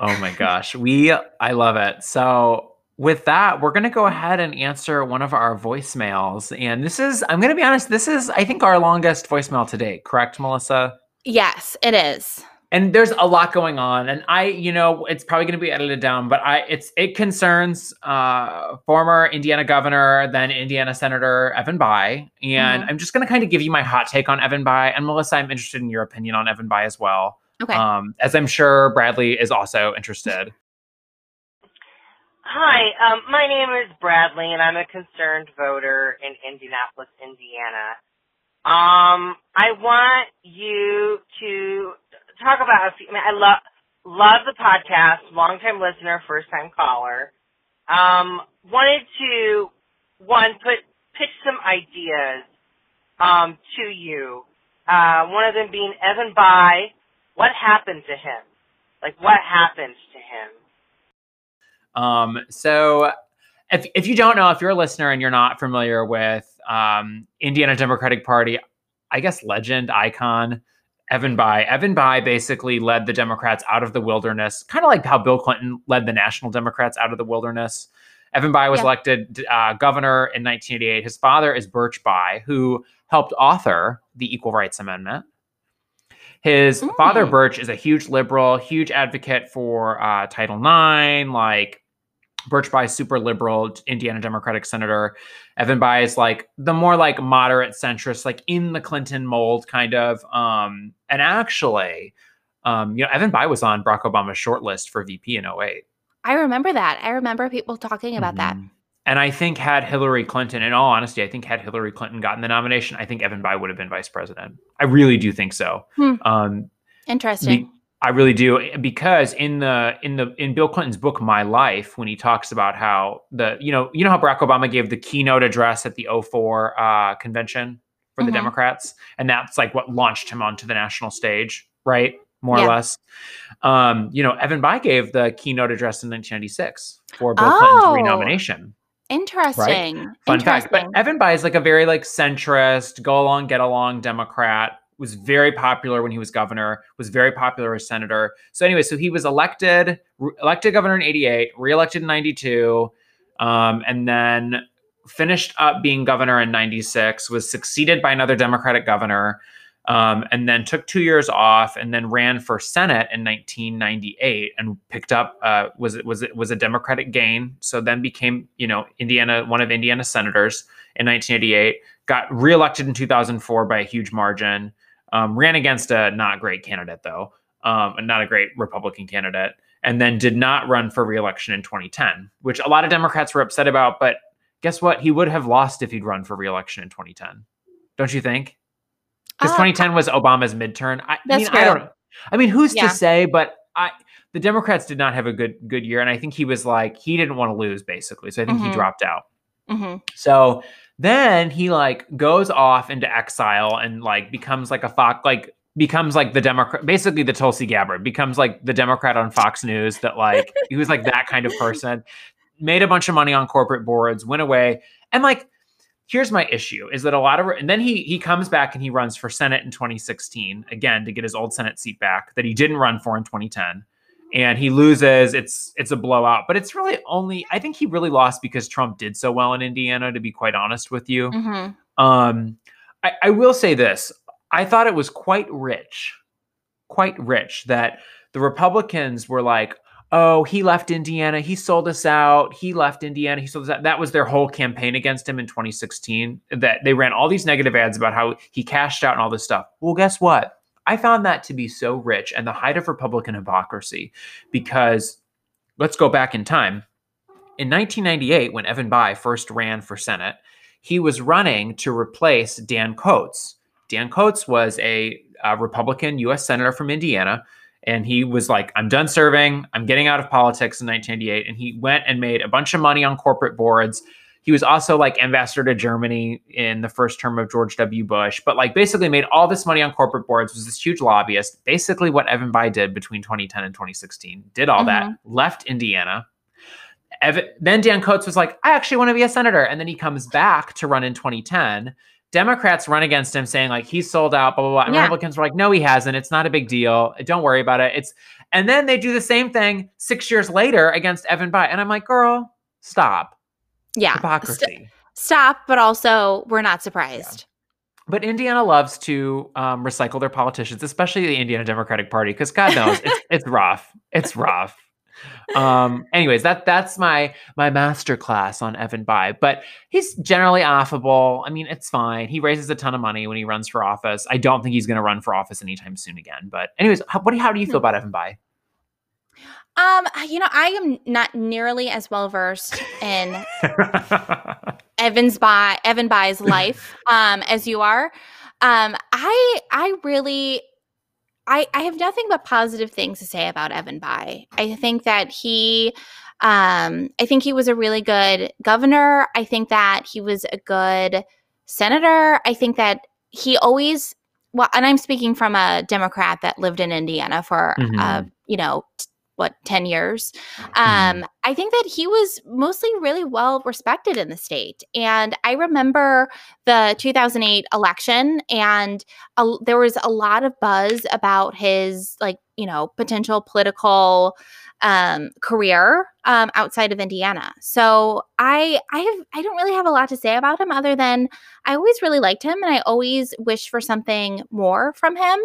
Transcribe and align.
Oh 0.00 0.18
my 0.18 0.32
gosh. 0.32 0.74
We, 0.74 1.12
I 1.12 1.52
love 1.52 1.76
it. 1.76 2.02
So, 2.02 2.72
with 2.96 3.26
that, 3.26 3.60
we're 3.60 3.72
going 3.72 3.84
to 3.84 3.90
go 3.90 4.06
ahead 4.06 4.40
and 4.40 4.52
answer 4.56 5.04
one 5.04 5.22
of 5.22 5.32
our 5.32 5.56
voicemails. 5.56 6.58
And 6.58 6.82
this 6.82 6.98
is, 6.98 7.24
I'm 7.28 7.38
going 7.38 7.50
to 7.50 7.56
be 7.56 7.62
honest, 7.62 7.90
this 7.90 8.08
is, 8.08 8.28
I 8.30 8.44
think, 8.44 8.64
our 8.64 8.80
longest 8.80 9.28
voicemail 9.28 9.68
to 9.68 9.76
date. 9.76 10.02
Correct, 10.02 10.40
Melissa? 10.40 10.98
Yes, 11.24 11.76
it 11.80 11.94
is 11.94 12.44
and 12.72 12.92
there's 12.92 13.10
a 13.10 13.26
lot 13.26 13.52
going 13.52 13.78
on. 13.78 14.08
And 14.08 14.24
i 14.28 14.44
you 14.44 14.72
know 14.72 15.04
it's 15.06 15.24
probably 15.24 15.44
going 15.44 15.58
to 15.58 15.58
be 15.58 15.70
edited 15.70 16.00
down 16.00 16.28
but 16.28 16.40
i 16.40 16.58
it's 16.68 16.92
it 16.96 17.14
concerns 17.16 17.92
uh 18.02 18.76
former 18.86 19.28
indiana 19.32 19.64
governor 19.64 20.30
then 20.32 20.50
indiana 20.50 20.94
senator 20.94 21.52
evan 21.52 21.78
bayh 21.78 22.30
and 22.42 22.82
mm-hmm. 22.82 22.90
i'm 22.90 22.98
just 22.98 23.12
going 23.12 23.26
to 23.26 23.28
kind 23.28 23.42
of 23.42 23.50
give 23.50 23.62
you 23.62 23.70
my 23.70 23.82
hot 23.82 24.06
take 24.06 24.28
on 24.28 24.40
evan 24.40 24.64
bayh 24.64 24.92
and 24.94 25.06
melissa 25.06 25.36
i'm 25.36 25.50
interested 25.50 25.80
in 25.80 25.90
your 25.90 26.02
opinion 26.02 26.34
on 26.34 26.48
evan 26.48 26.68
bayh 26.68 26.84
as 26.84 26.98
well. 26.98 27.38
Okay. 27.62 27.74
Um 27.74 28.14
as 28.20 28.34
i'm 28.34 28.46
sure 28.46 28.90
bradley 28.94 29.32
is 29.38 29.50
also 29.50 29.94
interested. 29.96 30.52
Hi, 32.42 33.12
um, 33.12 33.20
my 33.30 33.46
name 33.46 33.68
is 33.86 33.94
Bradley, 34.00 34.52
and 34.52 34.60
I'm 34.60 34.74
a 34.74 34.84
concerned 34.84 35.50
voter 35.56 36.18
in 36.20 36.34
Indianapolis, 36.42 37.06
Indiana. 37.22 37.94
Um, 38.64 39.36
I 39.56 39.72
want 39.78 40.28
you 40.42 41.20
to 41.38 41.92
talk 42.40 42.58
about. 42.60 42.92
I 42.92 43.12
mean, 43.12 43.22
I 43.22 43.32
love 43.32 43.60
love 44.04 44.42
the 44.46 44.56
podcast. 44.56 45.32
Long 45.32 45.58
time 45.60 45.80
listener, 45.80 46.22
first 46.26 46.48
time 46.50 46.70
caller. 46.74 47.32
Um, 47.88 48.40
wanted 48.70 49.06
to 49.18 49.68
one 50.18 50.54
put 50.62 50.80
pitch 51.14 51.32
some 51.44 51.56
ideas 51.64 52.44
um, 53.18 53.58
to 53.76 53.90
you. 53.90 54.42
Uh, 54.88 55.26
one 55.28 55.44
of 55.46 55.54
them 55.54 55.70
being 55.70 55.92
Evan 56.02 56.34
Bayh. 56.34 56.92
What 57.34 57.50
happened 57.54 58.02
to 58.06 58.12
him? 58.12 58.42
Like 59.02 59.20
what 59.20 59.38
happened 59.46 59.94
to 60.12 60.18
him? 60.18 62.02
Um, 62.02 62.38
so 62.50 63.12
if 63.70 63.86
if 63.94 64.06
you 64.06 64.16
don't 64.16 64.36
know, 64.36 64.50
if 64.50 64.60
you're 64.60 64.70
a 64.70 64.74
listener 64.74 65.10
and 65.10 65.20
you're 65.20 65.30
not 65.30 65.58
familiar 65.58 66.04
with 66.04 66.46
um, 66.68 67.26
Indiana 67.40 67.76
Democratic 67.76 68.24
Party, 68.24 68.58
I 69.10 69.20
guess 69.20 69.42
legend 69.42 69.90
icon 69.90 70.62
Evan 71.10 71.36
Bayh. 71.36 71.66
Evan 71.66 71.94
Bayh 71.94 72.24
basically 72.24 72.78
led 72.78 73.06
the 73.06 73.12
Democrats 73.12 73.64
out 73.68 73.82
of 73.82 73.92
the 73.92 74.00
wilderness, 74.00 74.62
kind 74.62 74.84
of 74.84 74.88
like 74.88 75.04
how 75.04 75.18
Bill 75.18 75.38
Clinton 75.38 75.80
led 75.86 76.06
the 76.06 76.12
National 76.12 76.50
Democrats 76.50 76.96
out 76.96 77.12
of 77.12 77.18
the 77.18 77.24
wilderness. 77.24 77.88
Evan 78.32 78.52
Bayh 78.52 78.70
was 78.70 78.78
yeah. 78.78 78.84
elected 78.84 79.44
uh, 79.50 79.72
governor 79.72 80.26
in 80.26 80.44
1988. 80.44 81.02
His 81.02 81.16
father 81.16 81.52
is 81.52 81.66
Birch 81.66 82.02
Bayh, 82.04 82.42
who 82.42 82.84
helped 83.08 83.32
author 83.32 84.00
the 84.14 84.32
Equal 84.32 84.52
Rights 84.52 84.78
Amendment. 84.78 85.24
His 86.42 86.80
mm. 86.80 86.94
father, 86.96 87.26
Birch, 87.26 87.58
is 87.58 87.68
a 87.68 87.74
huge 87.74 88.08
liberal, 88.08 88.56
huge 88.56 88.90
advocate 88.92 89.50
for 89.50 90.00
uh, 90.00 90.26
Title 90.28 90.56
IX, 90.56 91.30
like 91.30 91.82
Birch 92.48 92.70
Bayh, 92.70 92.88
super 92.90 93.18
liberal 93.18 93.74
Indiana 93.86 94.20
Democratic 94.20 94.64
senator. 94.64 95.16
Evan 95.56 95.80
Bayh 95.80 96.02
is 96.02 96.16
like 96.16 96.48
the 96.58 96.72
more 96.72 96.96
like 96.96 97.20
moderate 97.20 97.74
centrist, 97.80 98.24
like 98.24 98.42
in 98.46 98.72
the 98.72 98.80
Clinton 98.80 99.26
mold 99.26 99.66
kind 99.66 99.94
of. 99.94 100.24
Um, 100.32 100.92
and 101.08 101.20
actually, 101.20 102.14
um, 102.64 102.96
you 102.96 103.04
know, 103.04 103.10
Evan 103.12 103.30
Bayh 103.30 103.48
was 103.48 103.62
on 103.62 103.82
Barack 103.82 104.02
Obama's 104.02 104.38
shortlist 104.38 104.88
for 104.90 105.04
VP 105.04 105.36
in 105.36 105.44
08. 105.44 105.84
I 106.24 106.34
remember 106.34 106.72
that. 106.72 107.00
I 107.02 107.10
remember 107.10 107.48
people 107.48 107.76
talking 107.76 108.16
about 108.16 108.34
mm-hmm. 108.34 108.60
that. 108.60 108.70
and 109.06 109.18
I 109.18 109.30
think 109.30 109.58
had 109.58 109.84
Hillary 109.84 110.24
Clinton, 110.24 110.62
in 110.62 110.72
all 110.72 110.90
honesty, 110.90 111.22
I 111.22 111.28
think 111.28 111.44
had 111.44 111.60
Hillary 111.60 111.92
Clinton 111.92 112.20
gotten 112.20 112.42
the 112.42 112.48
nomination, 112.48 112.96
I 112.98 113.06
think 113.06 113.22
Evan 113.22 113.42
Bayh 113.42 113.58
would 113.58 113.70
have 113.70 113.78
been 113.78 113.88
vice 113.88 114.08
president. 114.08 114.56
I 114.78 114.84
really 114.84 115.16
do 115.16 115.32
think 115.32 115.52
so. 115.52 115.86
Hmm. 115.96 116.14
Um, 116.22 116.70
Interesting. 117.06 117.70
I 118.02 118.08
really 118.10 118.32
do 118.32 118.58
because 118.80 119.34
in 119.34 119.58
the 119.58 119.92
in 120.02 120.16
the 120.16 120.34
in 120.38 120.54
Bill 120.54 120.68
Clinton's 120.68 120.96
book 120.96 121.20
My 121.20 121.42
Life 121.42 121.98
when 121.98 122.08
he 122.08 122.16
talks 122.16 122.50
about 122.50 122.74
how 122.74 123.22
the 123.30 123.56
you 123.60 123.70
know 123.70 123.90
you 123.92 124.04
know 124.04 124.10
how 124.10 124.18
Barack 124.18 124.38
Obama 124.38 124.70
gave 124.70 124.88
the 124.88 124.96
keynote 124.96 125.42
address 125.42 125.84
at 125.84 125.96
the 125.96 126.06
04 126.10 126.80
uh, 126.80 127.14
convention 127.16 127.80
for 128.14 128.24
the 128.24 128.30
Mhm. 128.30 128.34
Democrats 128.34 128.94
and 129.18 129.28
that's 129.28 129.58
like 129.58 129.74
what 129.74 129.90
launched 129.94 130.30
him 130.30 130.40
onto 130.40 130.66
the 130.66 130.72
national 130.74 131.10
stage 131.10 131.68
right 131.84 132.14
more 132.42 132.56
Yeah. 132.58 132.64
or 132.64 132.68
less 132.68 132.96
um, 133.62 134.08
you 134.12 134.22
know 134.22 134.32
Evan 134.32 134.62
Bayh 134.62 134.80
gave 134.82 135.12
the 135.12 135.32
keynote 135.36 135.70
address 135.70 136.02
in 136.02 136.08
1996 136.08 137.00
for 137.18 137.34
Bill 137.34 137.50
Clinton's 137.50 137.84
Oh. 137.84 137.94
renomination 137.94 138.74
Interesting. 139.10 140.12
fun 140.26 140.40
fact 140.40 140.68
but 140.70 140.84
Interesting. 140.84 140.90
Evan 140.94 141.18
Bayh 141.18 141.34
is 141.34 141.44
like 141.44 141.54
a 141.54 141.60
very 141.60 141.84
like 141.84 142.02
centrist 142.02 143.02
go 143.02 143.20
along 143.20 143.46
get 143.48 143.60
along 143.60 144.00
Democrat 144.00 144.79
was 145.00 145.14
very 145.14 145.50
popular 145.50 146.02
when 146.02 146.12
he 146.12 146.18
was 146.18 146.30
governor 146.30 146.84
was 146.98 147.08
very 147.08 147.32
popular 147.32 147.74
as 147.74 147.88
senator. 147.88 148.34
So 148.52 148.64
anyway 148.66 148.82
so 148.82 148.96
he 148.96 149.10
was 149.10 149.24
elected 149.24 149.98
re- 150.18 150.34
elected 150.40 150.74
governor 150.74 150.94
in 150.94 151.02
88 151.02 151.50
reelected 151.56 152.02
in 152.02 152.06
92 152.06 152.92
um, 153.40 153.82
and 153.88 154.06
then 154.06 154.62
finished 155.08 155.54
up 155.58 155.82
being 155.82 156.04
governor 156.04 156.40
in 156.40 156.52
96 156.52 157.30
was 157.30 157.50
succeeded 157.50 158.02
by 158.02 158.12
another 158.12 158.36
democratic 158.36 158.86
governor 158.86 159.40
um, 159.88 160.24
and 160.30 160.46
then 160.46 160.64
took 160.64 160.86
two 160.86 161.00
years 161.00 161.30
off 161.30 161.76
and 161.76 161.92
then 161.94 162.10
ran 162.10 162.38
for 162.38 162.60
senate 162.60 163.08
in 163.10 163.24
1998 163.24 164.52
and 164.58 164.76
picked 164.90 165.12
up 165.12 165.38
uh, 165.42 165.70
was 165.78 165.94
it 165.94 166.04
was 166.04 166.22
it 166.22 166.36
was 166.36 166.50
a 166.50 166.56
democratic 166.56 167.10
gain. 167.10 167.56
So 167.60 167.80
then 167.80 168.02
became 168.02 168.48
you 168.58 168.66
know 168.66 168.84
indiana 168.98 169.44
one 169.46 169.62
of 169.62 169.70
indiana's 169.70 170.08
senators 170.08 170.64
in 170.96 171.06
1988 171.06 171.76
got 172.04 172.32
reelected 172.32 172.86
in 172.86 172.92
2004 172.92 173.64
by 173.64 173.78
a 173.78 173.84
huge 173.84 174.12
margin 174.12 174.72
um, 175.12 175.36
ran 175.38 175.54
against 175.54 175.90
a 175.90 176.10
not 176.12 176.40
great 176.40 176.62
candidate 176.62 177.02
though 177.02 177.32
um, 177.64 177.94
and 177.98 178.06
not 178.06 178.22
a 178.22 178.26
great 178.26 178.50
republican 178.56 179.06
candidate 179.06 179.52
and 179.82 180.00
then 180.00 180.18
did 180.18 180.36
not 180.36 180.68
run 180.68 180.90
for 180.90 181.04
reelection 181.04 181.54
in 181.54 181.62
2010 181.62 182.30
which 182.42 182.58
a 182.60 182.68
lot 182.68 182.84
of 182.84 182.90
democrats 182.90 183.34
were 183.34 183.40
upset 183.40 183.66
about 183.68 183.98
but 184.00 184.16
guess 184.62 184.80
what 184.82 185.00
he 185.00 185.10
would 185.10 185.28
have 185.28 185.46
lost 185.46 185.82
if 185.82 185.90
he'd 185.90 186.04
run 186.04 186.22
for 186.24 186.36
reelection 186.36 186.82
in 186.82 186.88
2010 186.90 187.44
don't 187.96 188.12
you 188.14 188.20
think 188.20 188.56
because 189.38 189.52
Uh, 189.52 189.64
2010 189.64 189.94
was 189.94 190.06
Obama's 190.08 190.54
midterm. 190.54 191.00
I, 191.08 191.14
I 191.14 191.18
That's 191.26 191.44
mean, 191.44 191.62
I 191.62 191.64
don't 191.64 191.88
I 192.30 192.36
mean, 192.36 192.50
who's 192.50 192.74
Yeah. 192.74 192.88
to 192.88 192.94
say? 192.94 193.24
But 193.24 193.56
I, 193.74 193.90
the 194.34 194.40
Democrats 194.40 194.84
did 194.84 194.98
not 194.98 195.14
have 195.14 195.26
a 195.26 195.32
good 195.32 195.54
good 195.66 195.86
year, 195.86 196.00
and 196.02 196.10
I 196.10 196.18
think 196.18 196.34
he 196.34 196.44
was 196.44 196.66
like 196.66 196.98
he 196.98 197.16
didn't 197.16 197.36
want 197.36 197.48
to 197.50 197.54
lose 197.54 197.82
basically, 197.82 198.30
so 198.32 198.42
I 198.42 198.44
think 198.46 198.60
he 198.60 198.68
Mhm. 198.68 198.72
dropped 198.74 199.02
out. 199.02 199.22
Mhm. 199.70 200.02
So 200.14 200.62
then 201.00 201.48
he 201.48 201.70
like 201.70 202.04
goes 202.14 202.50
off 202.50 202.90
into 202.90 203.10
exile 203.10 203.78
and 203.78 204.04
like 204.04 204.30
becomes 204.30 204.70
like 204.70 204.84
a 204.84 204.88
Fox 204.90 205.24
like 205.24 205.56
becomes 205.74 206.14
like 206.14 206.34
the 206.34 206.42
Democrat 206.42 206.84
basically 206.84 207.22
the 207.22 207.32
Tulsi 207.32 207.64
Gabbard 207.64 208.04
becomes 208.04 208.36
like 208.36 208.62
the 208.62 208.74
Democrat 208.74 209.16
on 209.16 209.30
Fox 209.30 209.64
News 209.64 209.98
that 210.00 210.18
like 210.18 210.52
he 210.68 210.76
was 210.76 210.90
like 210.90 211.04
that 211.04 211.26
kind 211.26 211.46
of 211.46 211.52
person 211.58 212.04
made 212.60 212.82
a 212.82 212.86
bunch 212.86 213.08
of 213.08 213.14
money 213.14 213.32
on 213.32 213.46
corporate 213.46 213.86
boards 213.86 214.26
went 214.26 214.42
away. 214.42 214.82
And 215.10 215.22
like 215.22 215.48
here's 216.06 216.30
my 216.30 216.44
issue 216.52 216.86
is 216.92 217.02
that 217.04 217.14
a 217.14 217.18
lot 217.18 217.40
of 217.40 217.46
and 217.46 217.70
then 217.70 217.80
he 217.80 218.02
he 218.02 218.18
comes 218.18 218.50
back 218.50 218.74
and 218.74 218.82
he 218.82 218.90
runs 218.90 219.16
for 219.16 219.30
Senate 219.30 219.64
in 219.64 219.70
2016 219.70 220.66
again 220.70 221.06
to 221.06 221.12
get 221.12 221.24
his 221.24 221.34
old 221.34 221.54
Senate 221.54 221.78
seat 221.78 221.98
back 221.98 222.34
that 222.34 222.44
he 222.44 222.52
didn't 222.52 222.76
run 222.76 223.00
for 223.00 223.16
in 223.16 223.24
2010 223.24 223.84
and 224.32 224.58
he 224.58 224.70
loses 224.70 225.34
it's 225.34 225.72
it's 225.76 225.90
a 225.90 225.96
blowout. 225.96 226.44
But 226.46 226.56
it's 226.56 226.74
really 226.74 226.98
only 227.06 227.44
i 227.50 227.58
think 227.58 227.76
he 227.76 227.86
really 227.86 228.10
lost 228.10 228.42
because 228.42 228.68
trump 228.68 228.98
did 228.98 229.16
so 229.16 229.32
well 229.32 229.54
in 229.54 229.62
indiana 229.62 230.12
to 230.12 230.20
be 230.20 230.32
quite 230.32 230.54
honest 230.54 230.90
with 230.90 231.08
you. 231.08 231.30
Mhm. 231.30 231.76
um 231.98 232.56
I, 233.02 233.12
I 233.22 233.30
will 233.30 233.54
say 233.54 233.72
this. 233.74 234.12
I 234.52 234.64
thought 234.66 234.86
it 234.86 234.94
was 234.94 235.08
quite 235.10 235.46
rich 235.50 236.14
quite 236.88 237.18
rich 237.18 237.64
that 237.64 238.00
the 238.32 238.40
republicans 238.40 239.28
were 239.28 239.42
like 239.42 239.74
oh 240.12 240.42
he 240.44 240.62
left 240.62 240.90
indiana. 240.90 241.40
He 241.40 241.54
sold 241.54 241.86
us 241.88 242.04
out. 242.04 242.52
He 242.52 242.74
left 242.74 243.02
indiana. 243.04 243.40
He 243.40 243.46
sold 243.46 243.64
us 243.64 243.70
out. 243.70 243.84
That 243.84 244.00
was 244.00 244.10
their 244.12 244.24
whole 244.24 244.48
campaign 244.48 244.94
against 244.96 245.28
him 245.28 245.38
in 245.38 245.46
2016 245.46 246.40
that 246.50 246.80
they 246.84 246.94
ran 246.94 247.12
all 247.12 247.28
these 247.28 247.46
negative 247.46 247.76
ads 247.76 247.96
about 247.96 248.12
how 248.12 248.36
he 248.50 248.62
cashed 248.64 249.04
out 249.04 249.12
and 249.14 249.22
all 249.22 249.30
this 249.30 249.44
stuff. 249.44 249.66
Well 249.80 249.94
guess 249.94 250.20
what 250.20 250.59
I 250.86 250.96
found 250.96 251.24
that 251.24 251.42
to 251.44 251.54
be 251.54 251.68
so 251.68 251.96
rich 251.96 252.32
and 252.36 252.46
the 252.46 252.52
height 252.52 252.76
of 252.76 252.88
Republican 252.88 253.34
hypocrisy 253.34 254.12
because 254.50 255.18
let's 255.78 255.96
go 255.96 256.08
back 256.08 256.34
in 256.34 256.44
time. 256.44 256.84
In 257.58 257.68
1998, 257.68 258.52
when 258.52 258.66
Evan 258.66 258.90
Bayh 258.90 259.16
first 259.16 259.50
ran 259.50 259.80
for 259.82 259.96
Senate, 259.96 260.36
he 260.80 260.98
was 260.98 261.20
running 261.20 261.76
to 261.76 261.96
replace 261.96 262.56
Dan 262.56 262.94
Coats. 262.94 263.56
Dan 263.88 264.08
Coats 264.08 264.48
was 264.48 264.78
a, 264.78 265.22
uh 265.44 265.56
Republican 265.58 266.18
U.S. 266.20 266.46
Senator 266.46 266.72
from 266.72 266.90
Indiana, 266.90 267.44
and 267.84 268.04
he 268.04 268.24
was 268.24 268.48
like, 268.48 268.72
I'm 268.76 268.88
done 268.88 269.08
serving. 269.08 269.64
I'm 269.72 269.86
getting 269.86 270.06
out 270.06 270.20
of 270.20 270.28
politics 270.28 270.80
in 270.80 270.86
1998. 270.86 271.48
And 271.48 271.56
he 271.56 271.78
went 271.80 272.04
and 272.06 272.20
made 272.20 272.42
a 272.42 272.48
bunch 272.48 272.74
of 272.74 272.80
money 272.80 273.04
on 273.04 273.16
corporate 273.16 273.56
boards. 273.56 274.02
He 274.42 274.52
was 274.52 274.62
also 274.62 274.96
like 274.96 275.22
ambassador 275.22 275.64
to 275.64 275.74
Germany 275.74 276.42
in 276.48 276.80
the 276.80 276.88
first 276.88 277.20
term 277.20 277.38
of 277.38 277.50
George 277.50 277.76
W. 277.76 278.04
Bush, 278.04 278.40
but 278.44 278.56
like 278.56 278.74
basically 278.74 279.08
made 279.08 279.24
all 279.30 279.46
this 279.46 279.66
money 279.66 279.82
on 279.82 279.92
corporate 279.92 280.26
boards, 280.26 280.54
was 280.54 280.64
this 280.64 280.84
huge 280.84 281.00
lobbyist. 281.00 281.62
Basically, 281.64 282.08
what 282.10 282.26
Evan 282.28 282.50
Bayh 282.50 282.72
did 282.72 282.94
between 282.94 283.22
2010 283.22 283.64
and 283.64 283.74
2016, 283.74 284.44
did 284.54 284.68
all 284.68 284.84
that, 284.86 285.04
mm-hmm. 285.04 285.34
left 285.34 285.64
Indiana. 285.64 286.26
Evan, 287.20 287.44
then 287.60 287.80
Dan 287.82 288.00
Coats 288.00 288.24
was 288.24 288.36
like, 288.36 288.58
I 288.64 288.70
actually 288.70 288.96
want 288.96 289.10
to 289.10 289.14
be 289.14 289.22
a 289.22 289.28
senator. 289.28 289.62
And 289.62 289.78
then 289.78 289.88
he 289.88 289.94
comes 289.94 290.26
back 290.28 290.72
to 290.74 290.86
run 290.86 291.04
in 291.04 291.12
2010. 291.12 291.94
Democrats 292.32 292.88
run 292.88 293.02
against 293.02 293.34
him 293.34 293.44
saying 293.44 293.68
like 293.70 293.84
he's 293.84 294.10
sold 294.10 294.34
out, 294.34 294.56
blah, 294.56 294.62
blah, 294.62 294.70
blah. 294.70 294.82
And 294.84 294.94
Yeah. 294.94 295.02
Republicans 295.02 295.36
were 295.36 295.44
like, 295.44 295.54
no, 295.54 295.70
he 295.70 295.80
hasn't. 295.80 296.16
It's 296.16 296.30
not 296.30 296.46
a 296.46 296.50
big 296.50 296.68
deal. 296.68 297.12
Don't 297.24 297.42
worry 297.42 297.60
about 297.60 297.80
it. 297.80 297.92
It's 297.94 298.14
and 298.52 298.68
then 298.68 298.86
they 298.86 298.96
do 298.98 299.12
the 299.12 299.20
same 299.20 299.50
thing 299.50 299.90
six 299.98 300.30
years 300.30 300.48
later 300.48 300.90
against 300.90 301.26
Evan 301.26 301.50
Bayh. 301.50 301.68
And 301.70 301.80
I'm 301.80 301.88
like, 301.88 302.04
girl, 302.04 302.54
stop. 302.80 303.39
Yeah. 303.96 304.14
Hypocrisy. 304.14 304.58
St- 304.58 304.88
stop, 305.14 305.62
but 305.66 305.78
also 305.78 306.44
we're 306.48 306.62
not 306.62 306.82
surprised. 306.82 307.46
But 308.08 308.24
Indiana 308.24 308.64
loves 308.64 308.98
to 308.98 309.50
um, 309.54 309.84
recycle 309.84 310.18
their 310.18 310.30
politicians, 310.30 310.82
especially 310.82 311.26
the 311.26 311.36
Indiana 311.36 311.64
Democratic 311.64 312.10
Party, 312.10 312.32
because 312.32 312.50
God 312.50 312.74
knows 312.74 313.00
it's 313.04 313.20
it's 313.30 313.46
rough. 313.46 313.92
It's 314.10 314.34
rough. 314.34 314.76
Um, 315.54 316.06
anyways, 316.12 316.42
that 316.42 316.66
that's 316.66 316.98
my 316.98 317.34
my 317.56 317.70
master 317.70 318.16
class 318.16 318.62
on 318.62 318.74
Evan 318.74 319.04
Bayh. 319.04 319.38
But 319.38 319.62
he's 319.90 320.14
generally 320.16 320.62
affable. 320.62 321.44
I 321.46 321.50
mean, 321.50 321.66
it's 321.68 321.88
fine. 321.88 322.28
He 322.28 322.40
raises 322.40 322.68
a 322.70 322.74
ton 322.74 322.94
of 322.94 323.00
money 323.00 323.26
when 323.26 323.36
he 323.36 323.44
runs 323.44 323.68
for 323.68 323.84
office. 323.84 324.26
I 324.28 324.38
don't 324.38 324.62
think 324.62 324.72
he's 324.72 324.86
going 324.86 324.96
to 324.96 325.02
run 325.02 325.20
for 325.20 325.34
office 325.34 325.62
anytime 325.62 325.96
soon 325.96 326.18
again. 326.18 326.48
But 326.50 326.70
anyways, 326.78 327.02
how, 327.06 327.20
what 327.20 327.32
do, 327.32 327.38
how 327.38 327.52
do 327.52 327.60
you 327.60 327.66
feel 327.66 327.76
about 327.76 327.94
Evan 327.94 328.10
Bayh? 328.10 328.36
Um, 329.76 330.06
you 330.28 330.38
know, 330.38 330.48
I 330.50 330.68
am 330.82 330.98
not 331.06 331.34
nearly 331.34 331.88
as 331.88 332.10
well 332.10 332.28
versed 332.28 332.82
in 333.00 333.34
Evans 334.98 335.38
by 335.38 335.78
Evan 335.84 336.08
Bayh's 336.08 336.40
life 336.56 336.94
um 337.06 337.42
as 337.48 337.66
you 337.66 337.80
are. 337.80 338.12
Um 338.60 338.96
I 339.12 339.58
I 339.72 339.94
really 340.04 340.60
I 341.46 341.66
I 341.72 341.82
have 341.82 341.96
nothing 341.98 342.26
but 342.28 342.44
positive 342.44 342.90
things 342.90 343.18
to 343.20 343.26
say 343.26 343.48
about 343.48 343.72
Evan 343.72 344.00
Bayh. 344.00 344.46
I 344.52 344.74
think 344.74 345.04
that 345.04 345.30
he 345.30 345.94
um 346.42 347.08
I 347.20 347.26
think 347.26 347.42
he 347.42 347.52
was 347.54 347.68
a 347.68 347.74
really 347.74 348.02
good 348.02 348.52
governor. 348.62 349.28
I 349.34 349.44
think 349.44 349.70
that 349.70 350.06
he 350.10 350.20
was 350.20 350.44
a 350.52 350.58
good 350.58 351.24
senator. 351.66 352.40
I 352.44 352.52
think 352.54 352.76
that 352.76 353.06
he 353.30 353.56
always 353.56 354.14
well 354.52 354.68
and 354.74 354.84
I'm 354.84 354.98
speaking 354.98 355.34
from 355.34 355.54
a 355.54 355.82
Democrat 355.88 356.40
that 356.42 356.58
lived 356.58 356.80
in 356.80 356.92
Indiana 356.92 357.42
for 357.42 357.76
uh 357.98 358.22
Mhm. 358.22 358.30
you 358.46 358.56
know 358.58 358.84
what 359.40 359.54
10 359.64 359.86
years 359.86 360.32
Mm-hmm. 360.58 361.22
um, 361.22 361.28
I 361.42 361.54
think 361.54 361.72
that 361.72 361.90
he 361.90 362.06
was 362.06 362.40
mostly 362.46 362.90
really 363.00 363.24
well 363.24 363.62
respected 363.64 364.16
in 364.16 364.28
the 364.28 364.36
state. 364.36 364.82
And 364.94 365.36
I 365.44 365.52
remember 365.52 366.28
the 366.66 366.94
2008 366.98 367.64
election, 367.72 368.40
and 368.50 369.04
a, 369.36 369.54
there 369.64 369.78
was 369.78 369.96
a 370.02 370.10
lot 370.10 370.44
of 370.44 370.52
buzz 370.60 371.06
about 371.12 371.54
his, 371.54 372.16
like, 372.20 372.36
you 372.56 372.66
know, 372.66 372.88
potential 372.96 373.40
political 373.40 374.36
um, 374.82 375.30
career 375.40 376.06
um, 376.24 376.50
outside 376.54 376.92
of 376.92 377.00
Indiana. 377.00 377.52
So 377.60 378.22
I, 378.38 378.80
I 378.92 378.98
have, 378.98 379.26
I 379.32 379.42
don't 379.42 379.56
really 379.56 379.74
have 379.74 379.86
a 379.86 379.90
lot 379.90 380.08
to 380.10 380.16
say 380.16 380.36
about 380.36 380.60
him 380.60 380.70
other 380.70 380.94
than 380.94 381.28
I 381.64 381.74
always 381.74 382.02
really 382.02 382.20
liked 382.20 382.42
him, 382.42 382.62
and 382.62 382.74
I 382.74 382.80
always 382.80 383.34
wish 383.38 383.70
for 383.70 383.80
something 383.80 384.42
more 384.50 384.92
from 384.94 385.16
him. 385.16 385.38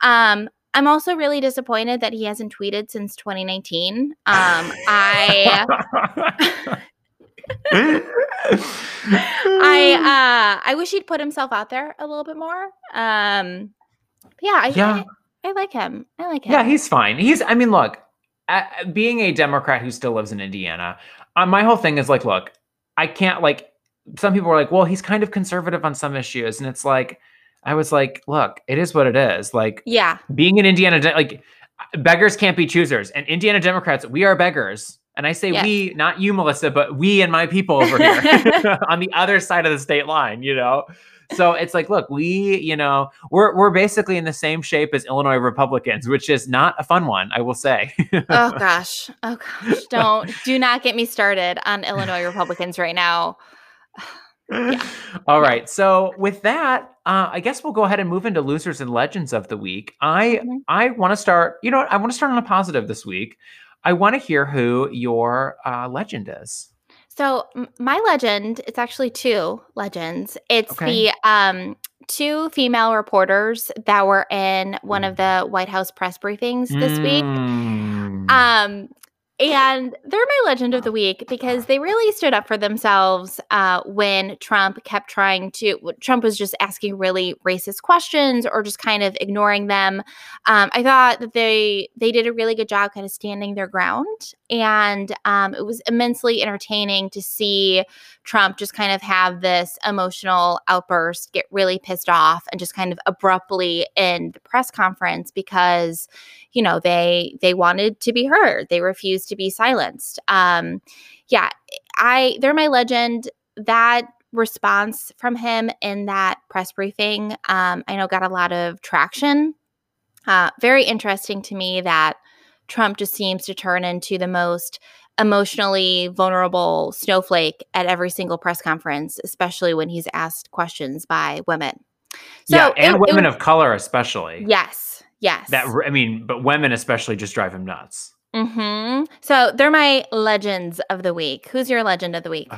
Um, 0.00 0.48
I'm 0.74 0.86
also 0.86 1.14
really 1.14 1.40
disappointed 1.40 2.00
that 2.00 2.12
he 2.12 2.24
hasn't 2.24 2.54
tweeted 2.56 2.90
since 2.90 3.16
2019. 3.16 4.12
Um, 4.26 4.72
I 4.86 5.66
I 9.62 9.92
uh 10.62 10.62
I 10.64 10.74
wish 10.76 10.90
he'd 10.92 11.06
put 11.06 11.20
himself 11.20 11.52
out 11.52 11.70
there 11.70 11.94
a 11.98 12.06
little 12.06 12.24
bit 12.24 12.36
more. 12.36 12.64
Um 12.94 13.70
yeah, 14.40 14.60
I, 14.62 14.72
Yeah. 14.74 14.94
I 14.94 15.04
I 15.42 15.52
like 15.52 15.72
him. 15.72 16.06
I 16.18 16.28
like 16.28 16.44
him. 16.44 16.52
Yeah, 16.52 16.64
he's 16.64 16.86
fine. 16.86 17.18
He's, 17.18 17.40
I 17.42 17.54
mean, 17.54 17.70
look, 17.70 17.98
uh, 18.48 18.62
being 18.92 19.20
a 19.20 19.32
Democrat 19.32 19.80
who 19.80 19.90
still 19.90 20.12
lives 20.12 20.32
in 20.32 20.40
Indiana, 20.40 20.98
uh, 21.36 21.46
my 21.46 21.62
whole 21.62 21.76
thing 21.76 21.98
is 21.98 22.08
like, 22.08 22.24
look, 22.24 22.52
I 22.96 23.06
can't 23.06 23.40
like 23.42 23.70
some 24.18 24.34
people 24.34 24.50
are 24.50 24.56
like, 24.56 24.70
well, 24.70 24.84
he's 24.84 25.02
kind 25.02 25.22
of 25.22 25.30
conservative 25.30 25.84
on 25.84 25.94
some 25.94 26.16
issues. 26.16 26.58
And 26.58 26.68
it's 26.68 26.84
like, 26.84 27.20
I 27.64 27.74
was 27.74 27.92
like, 27.92 28.22
look, 28.26 28.60
it 28.66 28.78
is 28.78 28.94
what 28.94 29.06
it 29.06 29.16
is. 29.16 29.52
Like, 29.52 29.82
yeah, 29.86 30.18
being 30.34 30.58
an 30.58 30.66
Indiana, 30.66 30.98
like, 31.14 31.42
beggars 31.98 32.36
can't 32.36 32.56
be 32.56 32.66
choosers. 32.66 33.10
And 33.10 33.26
Indiana 33.26 33.60
Democrats, 33.60 34.06
we 34.06 34.24
are 34.24 34.36
beggars. 34.36 34.98
And 35.16 35.26
I 35.26 35.32
say 35.32 35.52
yes. 35.52 35.64
we, 35.64 35.92
not 35.94 36.20
you, 36.20 36.32
Melissa, 36.32 36.70
but 36.70 36.96
we 36.96 37.20
and 37.20 37.30
my 37.30 37.46
people 37.46 37.76
over 37.76 37.98
here 38.22 38.78
on 38.88 39.00
the 39.00 39.12
other 39.12 39.40
side 39.40 39.66
of 39.66 39.72
the 39.72 39.78
state 39.78 40.06
line, 40.06 40.42
you 40.42 40.54
know? 40.54 40.84
So 41.32 41.52
it's 41.52 41.74
like, 41.74 41.88
look, 41.88 42.10
we, 42.10 42.58
you 42.58 42.76
know, 42.76 43.10
we're 43.30 43.54
we're 43.54 43.70
basically 43.70 44.16
in 44.16 44.24
the 44.24 44.32
same 44.32 44.62
shape 44.62 44.94
as 44.94 45.04
Illinois 45.04 45.36
Republicans, 45.36 46.08
which 46.08 46.28
is 46.28 46.48
not 46.48 46.74
a 46.78 46.84
fun 46.84 47.06
one, 47.06 47.30
I 47.34 47.40
will 47.40 47.54
say. 47.54 47.94
oh 48.12 48.50
gosh. 48.58 49.10
Oh 49.22 49.36
gosh. 49.36 49.84
Don't 49.90 50.32
do 50.44 50.58
not 50.58 50.82
get 50.82 50.96
me 50.96 51.04
started 51.04 51.58
on 51.66 51.84
Illinois 51.84 52.24
Republicans 52.24 52.78
right 52.78 52.94
now. 52.94 53.36
Yeah. 54.50 54.82
All 55.26 55.40
right. 55.40 55.68
So 55.68 56.12
with 56.18 56.42
that, 56.42 56.94
uh, 57.06 57.28
I 57.32 57.40
guess 57.40 57.62
we'll 57.62 57.72
go 57.72 57.84
ahead 57.84 58.00
and 58.00 58.08
move 58.08 58.26
into 58.26 58.40
losers 58.40 58.80
and 58.80 58.90
legends 58.90 59.32
of 59.32 59.48
the 59.48 59.56
week. 59.56 59.94
I 60.00 60.40
mm-hmm. 60.42 60.56
I 60.68 60.90
want 60.90 61.12
to 61.12 61.16
start. 61.16 61.56
You 61.62 61.70
know, 61.70 61.78
what? 61.78 61.92
I 61.92 61.96
want 61.96 62.12
to 62.12 62.16
start 62.16 62.32
on 62.32 62.38
a 62.38 62.42
positive 62.42 62.88
this 62.88 63.06
week. 63.06 63.36
I 63.84 63.92
want 63.92 64.14
to 64.14 64.18
hear 64.18 64.44
who 64.44 64.90
your 64.92 65.56
uh, 65.64 65.88
legend 65.88 66.30
is. 66.42 66.68
So 67.08 67.48
my 67.78 68.00
legend, 68.06 68.60
it's 68.66 68.78
actually 68.78 69.10
two 69.10 69.60
legends. 69.74 70.38
It's 70.48 70.72
okay. 70.72 70.86
the 70.86 71.28
um, 71.28 71.76
two 72.06 72.50
female 72.50 72.94
reporters 72.94 73.70
that 73.86 74.06
were 74.06 74.26
in 74.30 74.78
one 74.82 75.04
of 75.04 75.16
the 75.16 75.46
White 75.48 75.68
House 75.68 75.90
press 75.90 76.18
briefings 76.18 76.68
this 76.68 76.98
mm. 76.98 77.02
week. 77.02 78.30
Um, 78.30 78.88
and 79.40 79.96
they're 80.04 80.20
my 80.20 80.42
legend 80.44 80.74
of 80.74 80.84
the 80.84 80.92
week 80.92 81.24
because 81.28 81.64
they 81.64 81.78
really 81.78 82.12
stood 82.12 82.34
up 82.34 82.46
for 82.46 82.58
themselves 82.58 83.40
uh, 83.50 83.80
when 83.86 84.36
Trump 84.40 84.84
kept 84.84 85.08
trying 85.08 85.50
to. 85.52 85.78
Trump 86.00 86.22
was 86.22 86.36
just 86.36 86.54
asking 86.60 86.98
really 86.98 87.34
racist 87.46 87.80
questions 87.82 88.46
or 88.46 88.62
just 88.62 88.78
kind 88.78 89.02
of 89.02 89.16
ignoring 89.20 89.68
them. 89.68 90.02
Um, 90.46 90.68
I 90.72 90.82
thought 90.82 91.20
that 91.20 91.32
they 91.32 91.88
they 91.96 92.12
did 92.12 92.26
a 92.26 92.32
really 92.32 92.54
good 92.54 92.68
job, 92.68 92.92
kind 92.92 93.06
of 93.06 93.10
standing 93.10 93.54
their 93.54 93.66
ground, 93.66 94.34
and 94.50 95.12
um, 95.24 95.54
it 95.54 95.64
was 95.64 95.80
immensely 95.88 96.42
entertaining 96.42 97.08
to 97.10 97.22
see 97.22 97.84
Trump 98.24 98.58
just 98.58 98.74
kind 98.74 98.92
of 98.92 99.00
have 99.00 99.40
this 99.40 99.78
emotional 99.86 100.60
outburst, 100.68 101.32
get 101.32 101.46
really 101.50 101.78
pissed 101.78 102.10
off, 102.10 102.46
and 102.52 102.58
just 102.58 102.74
kind 102.74 102.92
of 102.92 102.98
abruptly 103.06 103.86
end 103.96 104.34
the 104.34 104.40
press 104.40 104.70
conference 104.70 105.30
because 105.30 106.08
you 106.52 106.62
know 106.62 106.80
they 106.80 107.38
they 107.40 107.54
wanted 107.54 108.00
to 108.00 108.12
be 108.12 108.24
heard. 108.24 108.68
They 108.68 108.80
refused 108.80 109.28
to 109.28 109.36
be 109.36 109.50
silenced. 109.50 110.18
Um 110.28 110.82
yeah 111.28 111.50
i 111.96 112.36
they're 112.40 112.54
my 112.54 112.68
legend. 112.68 113.30
That 113.56 114.06
response 114.32 115.12
from 115.16 115.36
him 115.36 115.70
in 115.80 116.06
that 116.06 116.38
press 116.48 116.70
briefing 116.70 117.32
um 117.48 117.82
i 117.88 117.96
know 117.96 118.06
got 118.06 118.22
a 118.22 118.28
lot 118.28 118.52
of 118.52 118.80
traction. 118.80 119.54
Uh 120.26 120.50
very 120.60 120.84
interesting 120.84 121.42
to 121.42 121.54
me 121.54 121.80
that 121.80 122.16
trump 122.68 122.96
just 122.96 123.14
seems 123.14 123.44
to 123.44 123.54
turn 123.54 123.84
into 123.84 124.18
the 124.18 124.28
most 124.28 124.80
emotionally 125.20 126.08
vulnerable 126.08 126.92
snowflake 126.92 127.64
at 127.74 127.86
every 127.86 128.08
single 128.10 128.38
press 128.38 128.62
conference 128.62 129.18
especially 129.24 129.74
when 129.74 129.88
he's 129.88 130.08
asked 130.12 130.50
questions 130.50 131.04
by 131.06 131.40
women. 131.46 131.84
So 132.46 132.56
yeah 132.56 132.68
and 132.76 132.96
it, 132.96 133.00
women 133.00 133.24
it, 133.26 133.28
of 133.28 133.38
color 133.38 133.72
especially. 133.74 134.44
Yes 134.46 134.89
Yes. 135.20 135.50
That 135.50 135.66
I 135.86 135.90
mean, 135.90 136.26
but 136.26 136.42
women 136.42 136.72
especially 136.72 137.16
just 137.16 137.34
drive 137.34 137.54
him 137.54 137.64
nuts. 137.64 138.14
Mm-hmm. 138.34 139.12
So 139.20 139.52
they're 139.54 139.70
my 139.70 140.04
legends 140.12 140.80
of 140.90 141.02
the 141.02 141.12
week. 141.12 141.48
Who's 141.48 141.68
your 141.68 141.82
legend 141.82 142.16
of 142.16 142.22
the 142.22 142.30
week? 142.30 142.50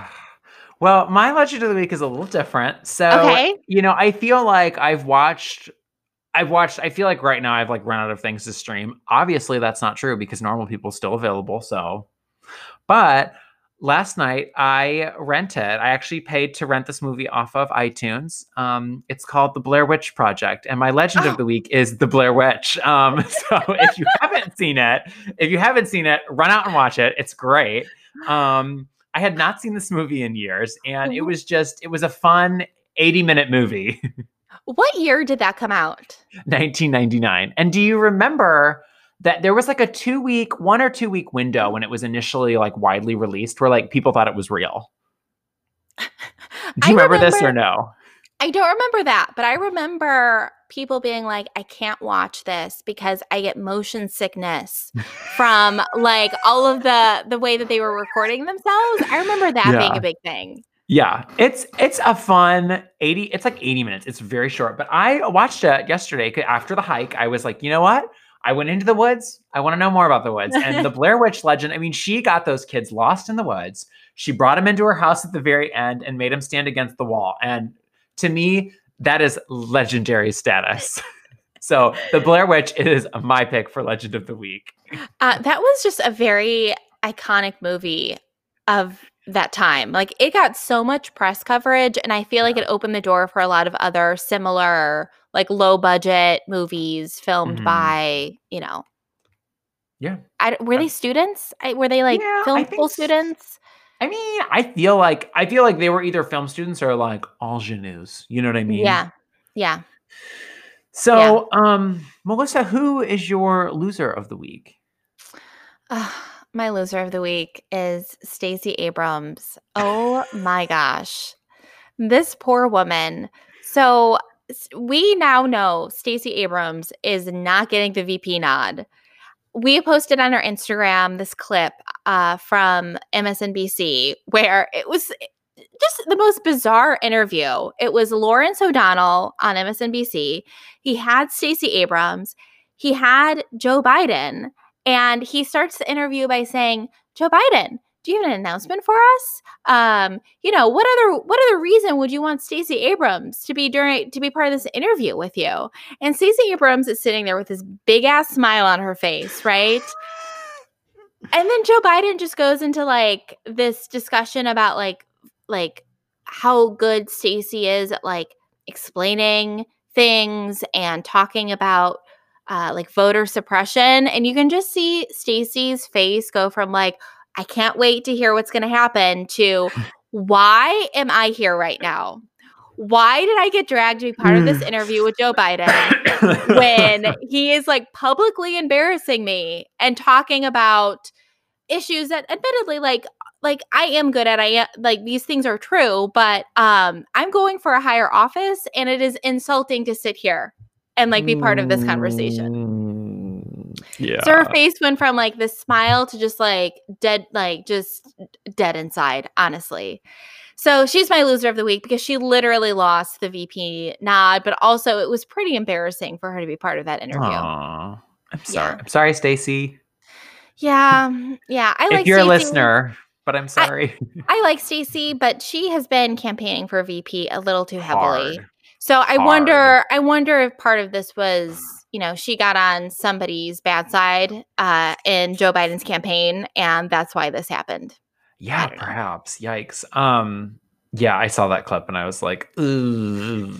Well, 0.80 1.08
my 1.08 1.32
legend 1.32 1.62
of 1.62 1.68
the 1.68 1.74
week 1.76 1.92
is 1.92 2.00
a 2.00 2.06
little 2.06 2.26
different. 2.26 2.86
So, 2.86 3.08
okay. 3.08 3.56
you 3.68 3.82
know, 3.82 3.94
I 3.96 4.10
feel 4.10 4.44
like 4.44 4.78
I've 4.78 5.04
watched 5.04 5.70
I've 6.34 6.50
watched 6.50 6.78
I 6.80 6.90
feel 6.90 7.06
like 7.06 7.22
right 7.22 7.42
now 7.42 7.54
I've 7.54 7.70
like 7.70 7.84
run 7.84 8.00
out 8.00 8.10
of 8.10 8.20
things 8.20 8.44
to 8.44 8.52
stream. 8.52 9.00
Obviously 9.08 9.58
that's 9.58 9.82
not 9.82 9.96
true 9.96 10.16
because 10.16 10.42
normal 10.42 10.66
people 10.66 10.90
still 10.90 11.14
available, 11.14 11.60
so 11.60 12.08
but 12.88 13.34
last 13.82 14.16
night 14.16 14.52
I 14.56 15.12
rented. 15.18 15.62
I 15.62 15.90
actually 15.90 16.20
paid 16.20 16.54
to 16.54 16.66
rent 16.66 16.86
this 16.86 17.02
movie 17.02 17.28
off 17.28 17.54
of 17.54 17.68
iTunes. 17.70 18.46
Um, 18.56 19.02
it's 19.08 19.24
called 19.26 19.52
The 19.52 19.60
Blair 19.60 19.84
Witch 19.84 20.14
Project, 20.14 20.66
and 20.70 20.80
my 20.80 20.90
legend 20.90 21.26
oh. 21.26 21.30
of 21.30 21.36
the 21.36 21.44
week 21.44 21.68
is 21.70 21.98
The 21.98 22.06
Blair 22.06 22.32
Witch. 22.32 22.78
Um, 22.78 23.22
so 23.28 23.60
if 23.68 23.98
you 23.98 24.06
haven't 24.20 24.56
seen 24.56 24.78
it, 24.78 25.02
if 25.36 25.50
you 25.50 25.58
haven't 25.58 25.88
seen 25.88 26.06
it, 26.06 26.22
run 26.30 26.50
out 26.50 26.64
and 26.64 26.74
watch 26.74 26.98
it. 26.98 27.14
It's 27.18 27.34
great. 27.34 27.86
Um, 28.26 28.88
I 29.14 29.20
had 29.20 29.36
not 29.36 29.60
seen 29.60 29.74
this 29.74 29.90
movie 29.90 30.22
in 30.22 30.36
years, 30.36 30.78
and 30.86 31.12
it 31.12 31.16
mm-hmm. 31.16 31.26
was 31.26 31.44
just 31.44 31.82
it 31.82 31.88
was 31.88 32.02
a 32.02 32.08
fun 32.08 32.64
80 32.96 33.22
minute 33.24 33.50
movie. 33.50 34.00
what 34.64 34.94
year 34.94 35.24
did 35.24 35.40
that 35.40 35.56
come 35.56 35.72
out? 35.72 36.16
1999. 36.46 37.52
And 37.56 37.72
do 37.72 37.80
you 37.80 37.98
remember? 37.98 38.84
That 39.22 39.42
there 39.42 39.54
was 39.54 39.68
like 39.68 39.80
a 39.80 39.86
two 39.86 40.20
week, 40.20 40.60
one 40.60 40.82
or 40.82 40.90
two 40.90 41.08
week 41.08 41.32
window 41.32 41.70
when 41.70 41.82
it 41.82 41.90
was 41.90 42.02
initially 42.02 42.56
like 42.56 42.76
widely 42.76 43.14
released 43.14 43.60
where 43.60 43.70
like 43.70 43.90
people 43.90 44.12
thought 44.12 44.28
it 44.28 44.34
was 44.34 44.50
real. 44.50 44.90
Do 45.98 46.06
you 46.90 46.96
remember, 46.96 47.14
remember, 47.14 47.30
this 47.30 47.42
or 47.42 47.52
no? 47.52 47.90
I 48.40 48.50
don't 48.50 48.72
remember 48.72 49.04
that, 49.04 49.32
but 49.36 49.44
I 49.44 49.54
remember 49.54 50.50
people 50.68 51.00
being 51.00 51.24
like, 51.24 51.46
I 51.54 51.62
can't 51.62 52.00
watch 52.00 52.44
this 52.44 52.82
because 52.84 53.22
I 53.30 53.42
get 53.42 53.56
motion 53.56 54.08
sickness 54.08 54.90
from 55.36 55.80
like 55.94 56.32
all 56.44 56.66
of 56.66 56.82
the 56.82 57.24
the 57.28 57.38
way 57.38 57.56
that 57.56 57.68
they 57.68 57.80
were 57.80 57.96
recording 57.96 58.46
themselves. 58.46 59.02
I 59.10 59.18
remember 59.20 59.52
that 59.52 59.72
yeah. 59.72 59.78
being 59.78 59.96
a 59.96 60.00
big 60.00 60.16
thing. 60.24 60.64
Yeah, 60.88 61.24
it's 61.38 61.66
it's 61.78 62.00
a 62.04 62.14
fun 62.14 62.82
80 63.00 63.22
it's 63.24 63.44
like 63.44 63.62
80 63.62 63.84
minutes. 63.84 64.06
It's 64.06 64.18
very 64.18 64.48
short, 64.48 64.76
but 64.76 64.88
I 64.90 65.26
watched 65.28 65.62
it 65.62 65.88
yesterday 65.88 66.34
after 66.42 66.74
the 66.74 66.82
hike. 66.82 67.14
I 67.14 67.28
was 67.28 67.44
like, 67.44 67.62
"You 67.62 67.70
know 67.70 67.80
what? 67.80 68.06
I 68.44 68.52
went 68.52 68.70
into 68.70 68.84
the 68.84 68.94
woods. 68.94 69.40
I 69.54 69.60
want 69.60 69.74
to 69.74 69.78
know 69.78 69.90
more 69.90 70.06
about 70.06 70.24
the 70.24 70.32
woods. 70.32 70.56
And 70.56 70.84
the 70.84 70.90
Blair 70.98 71.18
Witch 71.18 71.44
legend, 71.44 71.72
I 71.72 71.78
mean, 71.78 71.92
she 71.92 72.20
got 72.20 72.44
those 72.44 72.64
kids 72.64 72.90
lost 72.90 73.28
in 73.28 73.36
the 73.36 73.44
woods. 73.44 73.86
She 74.14 74.32
brought 74.32 74.56
them 74.56 74.66
into 74.66 74.84
her 74.84 74.94
house 74.94 75.24
at 75.24 75.32
the 75.32 75.40
very 75.40 75.72
end 75.74 76.02
and 76.02 76.18
made 76.18 76.32
them 76.32 76.40
stand 76.40 76.66
against 76.66 76.96
the 76.98 77.04
wall. 77.04 77.36
And 77.40 77.72
to 78.16 78.28
me, 78.28 78.72
that 78.98 79.20
is 79.22 79.38
legendary 79.48 80.32
status. 80.32 81.00
so 81.60 81.94
the 82.10 82.20
Blair 82.20 82.46
Witch 82.46 82.72
is 82.76 83.06
my 83.22 83.44
pick 83.44 83.68
for 83.70 83.82
Legend 83.82 84.14
of 84.14 84.26
the 84.26 84.34
Week. 84.34 84.72
Uh, 85.20 85.38
that 85.38 85.60
was 85.60 85.82
just 85.82 86.00
a 86.00 86.10
very 86.10 86.74
iconic 87.02 87.54
movie 87.60 88.16
of 88.68 89.00
that 89.26 89.52
time. 89.52 89.92
Like 89.92 90.14
it 90.18 90.32
got 90.32 90.56
so 90.56 90.82
much 90.82 91.14
press 91.14 91.42
coverage, 91.44 91.98
and 92.02 92.12
I 92.12 92.24
feel 92.24 92.44
like 92.44 92.56
it 92.56 92.64
opened 92.68 92.94
the 92.94 93.00
door 93.00 93.28
for 93.28 93.40
a 93.40 93.48
lot 93.48 93.66
of 93.66 93.74
other 93.76 94.16
similar 94.16 95.10
like 95.32 95.48
low 95.50 95.78
budget 95.78 96.42
movies 96.48 97.18
filmed 97.18 97.56
mm-hmm. 97.56 97.64
by 97.64 98.32
you 98.50 98.60
know 98.60 98.84
yeah. 100.00 100.16
I, 100.40 100.56
were 100.60 100.78
they 100.78 100.88
students? 100.88 101.54
I, 101.60 101.74
were 101.74 101.88
they 101.88 102.02
like 102.02 102.20
yeah, 102.20 102.42
film 102.42 102.66
school 102.66 102.88
students? 102.88 103.60
I 104.00 104.08
mean 104.08 104.42
i 104.50 104.64
feel 104.64 104.96
like 104.96 105.30
i 105.36 105.46
feel 105.46 105.62
like 105.62 105.78
they 105.78 105.88
were 105.88 106.02
either 106.02 106.24
film 106.24 106.48
students 106.48 106.82
or 106.82 106.96
like 106.96 107.24
ingenues 107.40 108.26
you 108.28 108.42
know 108.42 108.48
what 108.48 108.56
i 108.56 108.64
mean? 108.64 108.84
Yeah. 108.84 109.10
Yeah. 109.54 109.82
So 110.90 111.48
yeah. 111.52 111.60
um 111.60 112.04
melissa 112.24 112.64
who 112.64 113.00
is 113.00 113.30
your 113.30 113.72
loser 113.72 114.10
of 114.10 114.28
the 114.28 114.36
week? 114.36 114.74
Uh, 115.88 116.10
my 116.54 116.70
loser 116.70 116.98
of 116.98 117.10
the 117.10 117.20
week 117.20 117.64
is 117.72 118.16
Stacey 118.22 118.72
Abrams. 118.72 119.58
Oh 119.74 120.24
my 120.34 120.66
gosh. 120.66 121.34
This 121.98 122.36
poor 122.38 122.68
woman. 122.68 123.28
So 123.62 124.18
we 124.76 125.14
now 125.16 125.46
know 125.46 125.88
Stacey 125.94 126.34
Abrams 126.34 126.92
is 127.02 127.26
not 127.26 127.70
getting 127.70 127.92
the 127.92 128.04
VP 128.04 128.38
nod. 128.38 128.86
We 129.54 129.80
posted 129.82 130.18
on 130.18 130.34
our 130.34 130.42
Instagram 130.42 131.18
this 131.18 131.34
clip 131.34 131.74
uh, 132.06 132.38
from 132.38 132.98
MSNBC 133.14 134.14
where 134.26 134.68
it 134.72 134.88
was 134.88 135.12
just 135.80 136.02
the 136.06 136.16
most 136.16 136.42
bizarre 136.44 136.98
interview. 137.02 137.70
It 137.78 137.92
was 137.92 138.12
Lawrence 138.12 138.62
O'Donnell 138.62 139.34
on 139.40 139.56
MSNBC. 139.56 140.42
He 140.80 140.96
had 140.96 141.30
Stacey 141.30 141.68
Abrams. 141.72 142.34
He 142.76 142.92
had 142.92 143.44
Joe 143.56 143.82
Biden. 143.82 144.50
And 144.84 145.22
he 145.22 145.44
starts 145.44 145.78
the 145.78 145.90
interview 145.90 146.26
by 146.28 146.44
saying, 146.44 146.88
Joe 147.14 147.28
Biden, 147.28 147.78
do 148.04 148.10
you 148.10 148.20
have 148.20 148.32
an 148.32 148.38
announcement 148.38 148.84
for 148.84 148.94
us? 148.94 149.42
Um, 149.66 150.20
you 150.42 150.50
know, 150.50 150.68
what 150.68 150.86
other 150.86 151.22
what 151.24 151.38
other 151.48 151.60
reason 151.60 151.98
would 151.98 152.10
you 152.10 152.20
want 152.20 152.42
Stacey 152.42 152.78
Abrams 152.78 153.44
to 153.44 153.54
be 153.54 153.68
during 153.68 154.10
to 154.10 154.20
be 154.20 154.30
part 154.30 154.48
of 154.48 154.52
this 154.52 154.66
interview 154.74 155.16
with 155.16 155.36
you? 155.36 155.70
And 156.00 156.16
Stacey 156.16 156.50
Abrams 156.52 156.88
is 156.88 157.00
sitting 157.00 157.24
there 157.24 157.36
with 157.36 157.48
this 157.48 157.62
big 157.86 158.04
ass 158.04 158.28
smile 158.28 158.66
on 158.66 158.80
her 158.80 158.94
face, 158.94 159.44
right? 159.44 159.82
and 161.32 161.48
then 161.48 161.64
Joe 161.64 161.80
Biden 161.80 162.18
just 162.18 162.36
goes 162.36 162.62
into 162.62 162.84
like 162.84 163.38
this 163.46 163.86
discussion 163.86 164.46
about 164.46 164.76
like 164.76 165.06
like 165.48 165.84
how 166.24 166.70
good 166.70 167.08
Stacey 167.08 167.68
is 167.68 167.92
at 167.92 168.02
like 168.02 168.34
explaining 168.66 169.66
things 169.94 170.64
and 170.74 171.04
talking 171.04 171.52
about 171.52 171.98
uh, 172.48 172.72
like 172.74 172.90
voter 172.90 173.26
suppression 173.26 174.06
and 174.08 174.26
you 174.26 174.34
can 174.34 174.48
just 174.50 174.72
see 174.72 175.06
Stacey's 175.10 175.86
face 175.86 176.30
go 176.30 176.50
from 176.50 176.72
like 176.72 176.96
I 177.36 177.44
can't 177.44 177.78
wait 177.78 178.04
to 178.04 178.14
hear 178.14 178.34
what's 178.34 178.50
going 178.50 178.62
to 178.62 178.68
happen 178.68 179.26
to 179.28 179.70
why 180.10 180.88
am 180.94 181.10
I 181.10 181.28
here 181.28 181.56
right 181.56 181.80
now? 181.80 182.20
Why 182.76 183.20
did 183.20 183.38
I 183.38 183.48
get 183.50 183.68
dragged 183.68 184.00
to 184.00 184.06
be 184.06 184.12
part 184.12 184.36
of 184.36 184.44
this 184.44 184.58
Mm. 184.58 184.68
interview 184.68 185.04
with 185.04 185.16
Joe 185.18 185.32
Biden 185.32 185.68
when 186.56 187.14
he 187.22 187.52
is 187.52 187.66
like 187.68 187.92
publicly 187.92 188.58
embarrassing 188.58 189.24
me 189.24 189.66
and 189.78 189.96
talking 189.96 190.44
about 190.44 191.12
issues 191.68 192.08
that 192.08 192.30
admittedly 192.30 192.78
like 192.80 193.06
like 193.42 193.62
I 193.72 193.84
am 193.84 194.10
good 194.10 194.26
at 194.26 194.40
I 194.40 194.46
am 194.46 194.66
like 194.78 195.04
these 195.04 195.24
things 195.24 195.46
are 195.46 195.58
true, 195.58 196.10
but 196.14 196.44
um 196.56 197.04
I'm 197.14 197.30
going 197.30 197.58
for 197.58 197.72
a 197.72 197.80
higher 197.80 198.12
office 198.12 198.66
and 198.74 198.88
it 198.88 199.00
is 199.00 199.16
insulting 199.22 199.84
to 199.86 199.94
sit 199.94 200.16
here 200.16 200.52
and 200.96 201.10
like 201.10 201.24
be 201.26 201.36
part 201.36 201.58
of 201.58 201.68
this 201.68 201.84
conversation. 201.84 202.52
Mm, 203.74 203.82
Yeah. 203.98 204.22
So 204.24 204.32
her 204.32 204.44
face 204.46 204.74
went 204.80 204.98
from 204.98 205.16
like 205.16 205.38
this 205.38 205.58
smile 205.58 206.06
to 206.06 206.18
just 206.18 206.38
like 206.40 206.74
dead, 207.00 207.26
like 207.32 207.66
just 207.66 208.12
dead 208.54 208.76
inside, 208.76 209.30
honestly. 209.36 210.02
So 210.56 210.86
she's 210.86 211.10
my 211.10 211.22
loser 211.24 211.48
of 211.48 211.56
the 211.56 211.64
week 211.64 211.82
because 211.82 212.00
she 212.00 212.18
literally 212.18 212.72
lost 212.72 213.20
the 213.20 213.28
VP 213.28 213.96
nod, 214.00 214.42
but 214.44 214.56
also 214.62 214.98
it 214.98 215.08
was 215.08 215.24
pretty 215.24 215.56
embarrassing 215.56 216.18
for 216.18 216.30
her 216.30 216.40
to 216.40 216.46
be 216.46 216.56
part 216.56 216.78
of 216.78 216.84
that 216.84 217.02
interview. 217.02 217.28
Aw. 217.30 218.00
I'm 218.32 218.44
sorry. 218.44 218.72
Yeah. 218.74 218.78
I'm 218.80 218.88
sorry, 218.88 219.14
Stacey. 219.14 219.78
Yeah, 220.58 221.08
mm, 221.10 221.38
yeah. 221.48 221.74
I 221.76 221.88
like 221.88 222.02
if 222.02 222.06
you're 222.06 222.20
a 222.20 222.24
listener, 222.24 222.96
but 223.26 223.34
I'm 223.34 223.48
sorry. 223.48 223.94
I 224.28 224.40
like 224.42 224.60
Stacey, 224.60 225.14
but 225.14 225.42
she 225.42 225.68
has 225.70 225.86
been 225.86 226.16
campaigning 226.16 226.68
for 226.68 226.82
VP 226.82 227.28
a 227.30 227.40
little 227.40 227.64
too 227.64 227.78
heavily. 227.80 228.36
Hard. 228.36 228.46
So 228.84 228.98
I 228.98 229.14
Hard. 229.14 229.24
wonder, 229.26 229.84
I 229.92 230.00
wonder 230.00 230.40
if 230.40 230.58
part 230.58 230.80
of 230.80 230.90
this 230.90 231.14
was, 231.14 231.62
you 231.92 232.00
know, 232.00 232.16
she 232.16 232.36
got 232.36 232.56
on 232.56 232.90
somebody's 232.90 233.60
bad 233.60 233.92
side 233.92 234.44
uh, 234.58 234.96
in 235.04 235.36
Joe 235.36 235.52
Biden's 235.52 235.84
campaign, 235.84 236.48
and 236.56 236.90
that's 236.90 237.14
why 237.14 237.30
this 237.30 237.48
happened. 237.48 237.96
Yeah, 238.40 238.66
don't 238.66 238.76
know. 238.76 238.84
perhaps. 238.84 239.38
Yikes. 239.38 239.84
Um, 239.96 240.58
yeah, 240.94 241.16
I 241.16 241.28
saw 241.28 241.46
that 241.46 241.64
clip 241.64 241.84
and 241.86 241.96
I 241.96 242.06
was 242.06 242.22
like, 242.22 242.48
Ugh. 242.58 242.64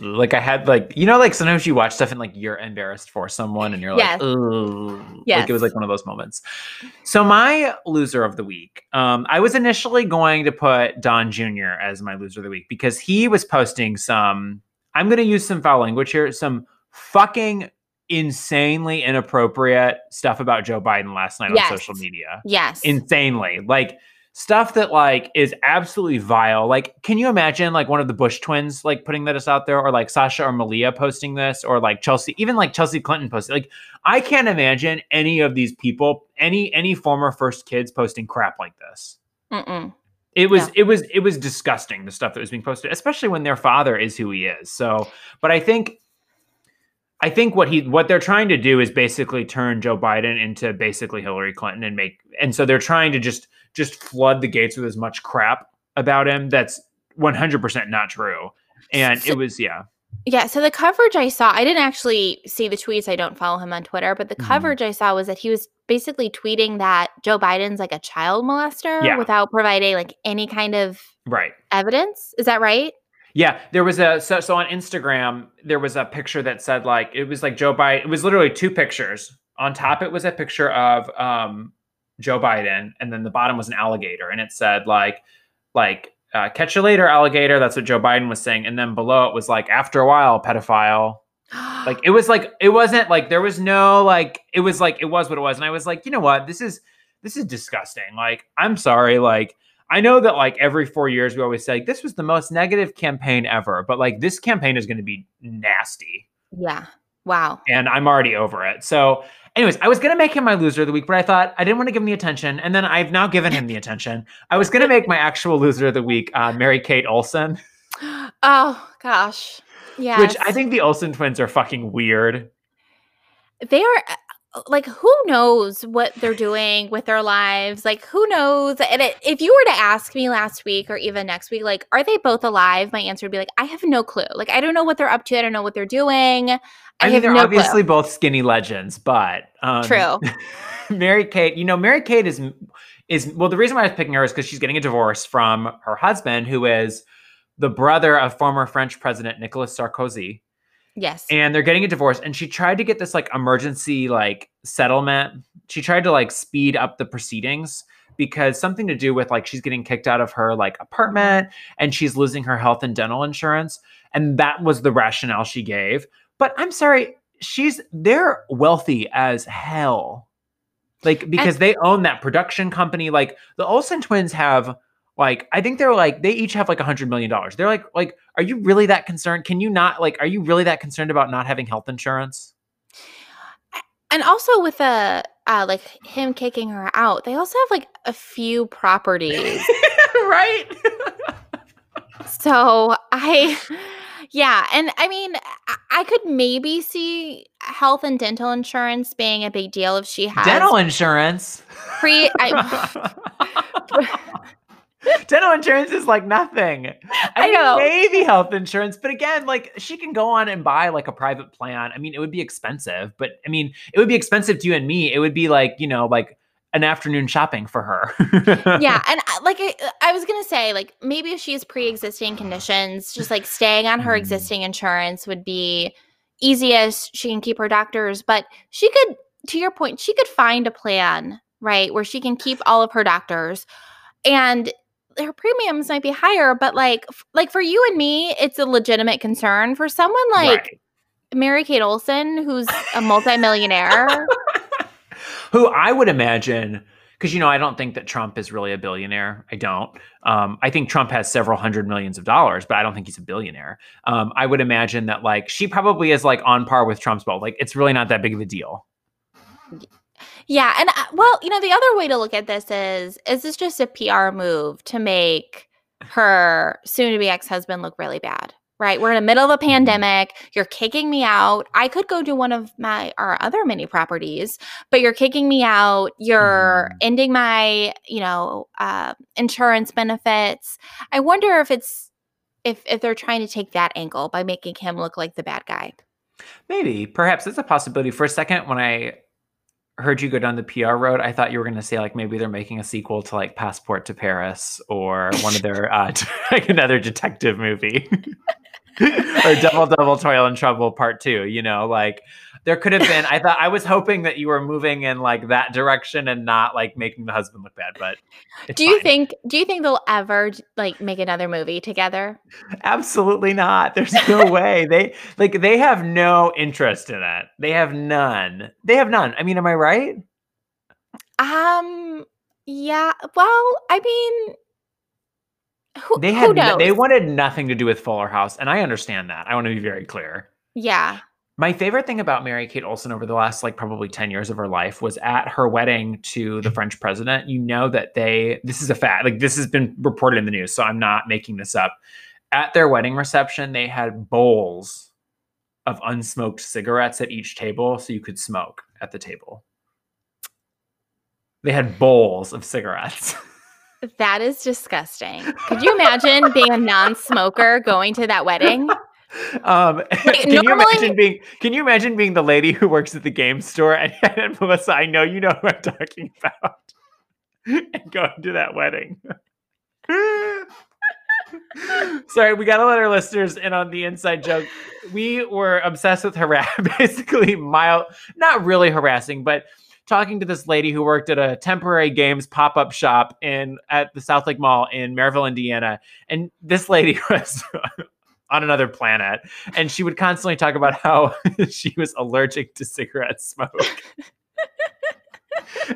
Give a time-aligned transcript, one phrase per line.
[0.02, 3.08] like I had like you know, like sometimes you watch stuff and like you're embarrassed
[3.08, 4.20] for someone and you're Yes.
[4.20, 5.22] like, Ugh.
[5.28, 6.42] like it was like one of those moments.
[7.04, 11.78] So my loser of the week, um, I was initially going to put Don Jr.
[11.80, 14.62] as my loser of the week because he was posting some.
[14.95, 16.30] I'm going to use some foul language here.
[16.32, 17.70] Some fucking
[18.09, 21.70] insanely inappropriate stuff about Joe Biden last night Yes.
[21.72, 22.82] on social media Yes.
[22.84, 23.97] insanely like
[24.34, 28.40] stuff that like is absolutely vile like can you imagine like one of the bush
[28.40, 32.03] twins like putting this out there or like sasha or malia posting this or like
[32.03, 33.70] chelsea even like chelsea clinton posting like
[34.05, 38.72] i can't imagine any of these people any any former first kids posting crap like
[38.78, 39.18] this
[39.53, 39.93] Mm-mm.
[40.35, 40.72] It was Yeah.
[40.76, 43.97] it was it was disgusting the stuff that was being posted especially when their father
[43.97, 44.70] is who he is.
[44.70, 45.09] So
[45.41, 45.99] but i think
[47.20, 50.72] i think what he what they're trying to do is basically turn joe biden into
[50.72, 54.76] basically hillary clinton and make and so they're trying to just just flood the gates
[54.76, 55.66] with as much crap
[55.97, 56.80] about him that's
[57.18, 58.49] 100% not true.
[58.93, 59.83] And it was yeah
[60.26, 60.46] Yeah.
[60.46, 63.08] So the coverage I saw, I didn't actually see the tweets.
[63.08, 64.46] I don't follow him on Twitter, but the Mhm.
[64.46, 68.44] coverage I saw was that he was basically tweeting that Joe Biden's like a child
[68.44, 69.16] molester Yeah.
[69.16, 72.34] without providing like any kind of right evidence.
[72.38, 72.92] Is that right?
[73.34, 77.10] Yeah, there was a so, so on Instagram there was a picture that said like
[77.14, 78.00] it was like Joe Biden.
[78.04, 79.36] It was literally two pictures.
[79.58, 81.72] On top it was a picture of um
[82.20, 85.18] Joe Biden, and then the bottom was an alligator, and it said like
[85.74, 87.59] like uh, catch you later alligator.
[87.59, 90.41] That's what Joe Biden was saying, and then below it was like after a while
[90.41, 91.16] pedophile.
[91.85, 95.07] Like it was like it wasn't like there was no like it was like it
[95.07, 96.80] was what it was, and I was like you know what this is
[97.24, 98.14] this is disgusting.
[98.16, 99.57] Like I'm sorry like.
[99.91, 102.51] I know that like every four years we always say like, this was the most
[102.51, 106.87] negative campaign ever, but like this campaign is going to be nasty, yeah.
[107.26, 107.61] Wow.
[107.68, 108.85] and I'm already over it.
[108.85, 109.24] So,
[109.57, 111.55] anyways, I was going to make him my loser of the week, but I thought
[111.59, 113.76] I didn't want to give him the attention, and then I've now given him the
[113.76, 114.24] attention.
[114.50, 117.59] I was going to make my actual loser of the week uh, Mary Kate Olsen,
[118.42, 119.61] Oh gosh.
[119.98, 120.18] Yeah.
[120.20, 122.50] which I think the Olsen twins are fucking weird.
[123.68, 124.05] they are
[124.66, 127.84] like who knows what they're doing with their lives?
[127.84, 128.76] Like who knows?
[128.90, 131.86] And it, if you were to ask me last week or even next week like
[131.92, 132.92] are they both alive?
[132.92, 134.24] My answer would be like i have no clue.
[134.34, 135.38] Like i don't know what they're up to.
[135.38, 136.50] I don't know what they're doing.
[136.50, 136.61] I,
[137.00, 140.20] I, mean, have they're no obviously both skinny legends, but um, True.
[140.90, 142.40] Mary Kate, you know, Mary Kate is
[143.09, 143.48] is well.
[143.48, 145.96] The reason why I was picking her is because she's getting a divorce from her
[145.96, 147.03] husband, who is
[147.59, 150.42] the brother of former French President Nicolas Sarkozy,
[150.95, 152.20] yes and they're getting a divorce.
[152.20, 155.45] And she tried to get this like emergency like settlement.
[155.68, 157.84] She tried to like speed up the proceedings
[158.16, 161.95] because something to do with like she's getting kicked out of her like apartment and
[161.95, 163.80] she's losing her health and dental insurance
[164.14, 166.07] and that was the rationale she gave
[166.38, 170.28] but i'm sorry she's they're wealthy as hell
[171.05, 174.76] like because they own that production company like the olsen twins have
[175.22, 177.54] like i think they're like they each have like a hundred million dollars.
[177.54, 179.44] They're like like are you really that concerned?
[179.44, 182.54] Can you not like are you really that concerned about not having health insurance?
[184.10, 188.12] And also with a uh, like him kicking her out they also have like a
[188.12, 189.62] few properties.
[190.14, 190.64] Right?
[192.26, 193.58] So I,
[194.30, 195.34] yeah, and I mean,
[195.68, 200.26] I- I could maybe see health and dental insurance being a big deal if she
[200.28, 201.62] has dental insurance?
[202.00, 202.30] Pre.
[202.40, 203.12] I,
[205.26, 206.86] dental insurance is like nothing.
[206.86, 207.76] I, I mean, know.
[207.78, 211.53] maybe health insurance, but again, like she can go on and buy like a private
[211.53, 211.90] plan.
[211.94, 214.74] I mean, it would be expensive, but I mean, it would be expensive to you
[214.74, 215.12] and me.
[215.12, 216.38] It would be like you know, like
[216.74, 218.14] an afternoon shopping for her.
[218.80, 223.12] yeah, and like I, I was gonna say, like maybe if she has pre-existing conditions,
[223.12, 224.18] just like staying on her Mm.
[224.18, 225.94] existing insurance would be
[226.40, 227.14] easiest.
[227.14, 229.16] She can keep her doctors, but she could,
[229.48, 232.92] to your point, she could find a plan right where she can keep all of
[232.92, 233.66] her doctors
[234.24, 234.72] and
[235.18, 238.66] her premiums might be higher, but like f- like for you and me, it's a
[238.66, 239.74] legitimate concern.
[239.74, 240.80] For someone like Right.
[241.34, 244.26] Mary Kate Olsen, who's a multimillionaire,
[245.52, 246.82] who I would imagine,
[247.18, 249.46] because you know, I don't think that Trump is really a billionaire.
[249.50, 249.90] I don't.
[250.24, 253.18] Um, I think Trump has several hundred millions of dollars, but I don't think he's
[253.18, 253.78] a billionaire.
[254.04, 257.40] Um, I would imagine that like she probably is like on par with Trump's wealth.
[257.42, 258.86] Like it's really not that big of a deal.
[260.47, 263.43] Yeah, and uh, well, you know, the other way to look at this is is
[263.43, 265.68] this just a PR move to make
[266.05, 268.55] her soon-to-be ex-husband look really bad?
[268.80, 270.34] Right, we're in the middle of a pandemic.
[270.55, 271.68] You're kicking me out.
[271.72, 274.59] I could go to one of my our other mini properties,
[274.90, 276.11] but you're kicking me out.
[276.18, 276.97] You're Mhm.
[277.01, 280.78] ending my, you know, uh, insurance benefits.
[281.12, 282.11] I wonder if it's
[282.64, 285.64] if if they're trying to take that angle by making him look like the bad
[285.66, 285.93] guy.
[286.68, 288.11] Maybe, perhaps it's a possibility.
[288.11, 289.18] For a second, when I
[289.99, 292.16] heard you go down the PR road, I thought you were going to say like
[292.16, 296.12] maybe they're making a sequel to like Passport to Paris or one of their uh,
[296.51, 298.09] like another detective movie.
[299.01, 301.45] or Double Double Toil and Trouble Part Two.
[301.45, 302.22] You know, like
[302.64, 303.24] there could have been.
[303.26, 306.74] I thought I was hoping that you were moving in like that direction and not
[306.74, 307.94] like making the husband look bad.
[307.98, 308.18] But
[308.76, 309.02] Do you fine.
[309.02, 312.38] think do you think they'll ever like make another movie together?
[312.84, 313.94] Absolutely not.
[313.94, 314.86] There's no way.
[314.88, 317.46] They like they have no interest in it.
[317.58, 318.70] They have none.
[318.84, 319.34] They have none.
[319.38, 320.16] I mean, am I right?
[321.38, 322.24] Um
[322.66, 324.54] yeah, well, I mean
[326.04, 328.80] who, They who had no- they wanted nothing to do with Fuller House, and I
[328.80, 329.46] understand that.
[329.48, 330.48] I want to be very clear.
[330.74, 331.18] yeah.
[331.59, 334.57] My favorite thing about Mary Kate Olsen over the last like probably 10 years of
[334.57, 336.74] her life was at her wedding to the mm-hmm.
[336.74, 337.48] French president.
[337.48, 339.24] You know that they this is a fact.
[339.24, 341.96] Like this has been reported in the news, so I'm not making this up.
[342.53, 345.11] At their wedding reception, they had bowls
[345.86, 349.64] of unsmoked cigarettes at each table so you could smoke at the table.
[351.64, 353.34] They had bowls of cigarettes.
[354.18, 355.44] That is disgusting.
[355.68, 358.88] Could you imagine being a non-smoker going to that wedding?
[359.62, 361.41] Um, can you imagine being?
[361.61, 364.93] Can you imagine being the lady who works at the game store and, and Melissa?
[364.95, 366.80] I know you know who I'm talking about,
[367.66, 369.20] and going to that wedding.
[372.28, 374.66] Sorry, we got to let our listeners in on the inside joke.
[375.12, 376.68] We were obsessed with harass,
[376.99, 378.07] basically mild,
[378.37, 379.64] not really harassing, but
[380.07, 384.20] talking to this lady who worked at a temporary games pop-up shop in at the
[384.20, 387.62] South Lake Mall in Merrillville, Indiana, and this lady was
[388.53, 389.40] on another planet,
[389.76, 391.34] and she would constantly talk about how
[391.70, 393.72] she was allergic to cigarette smoke.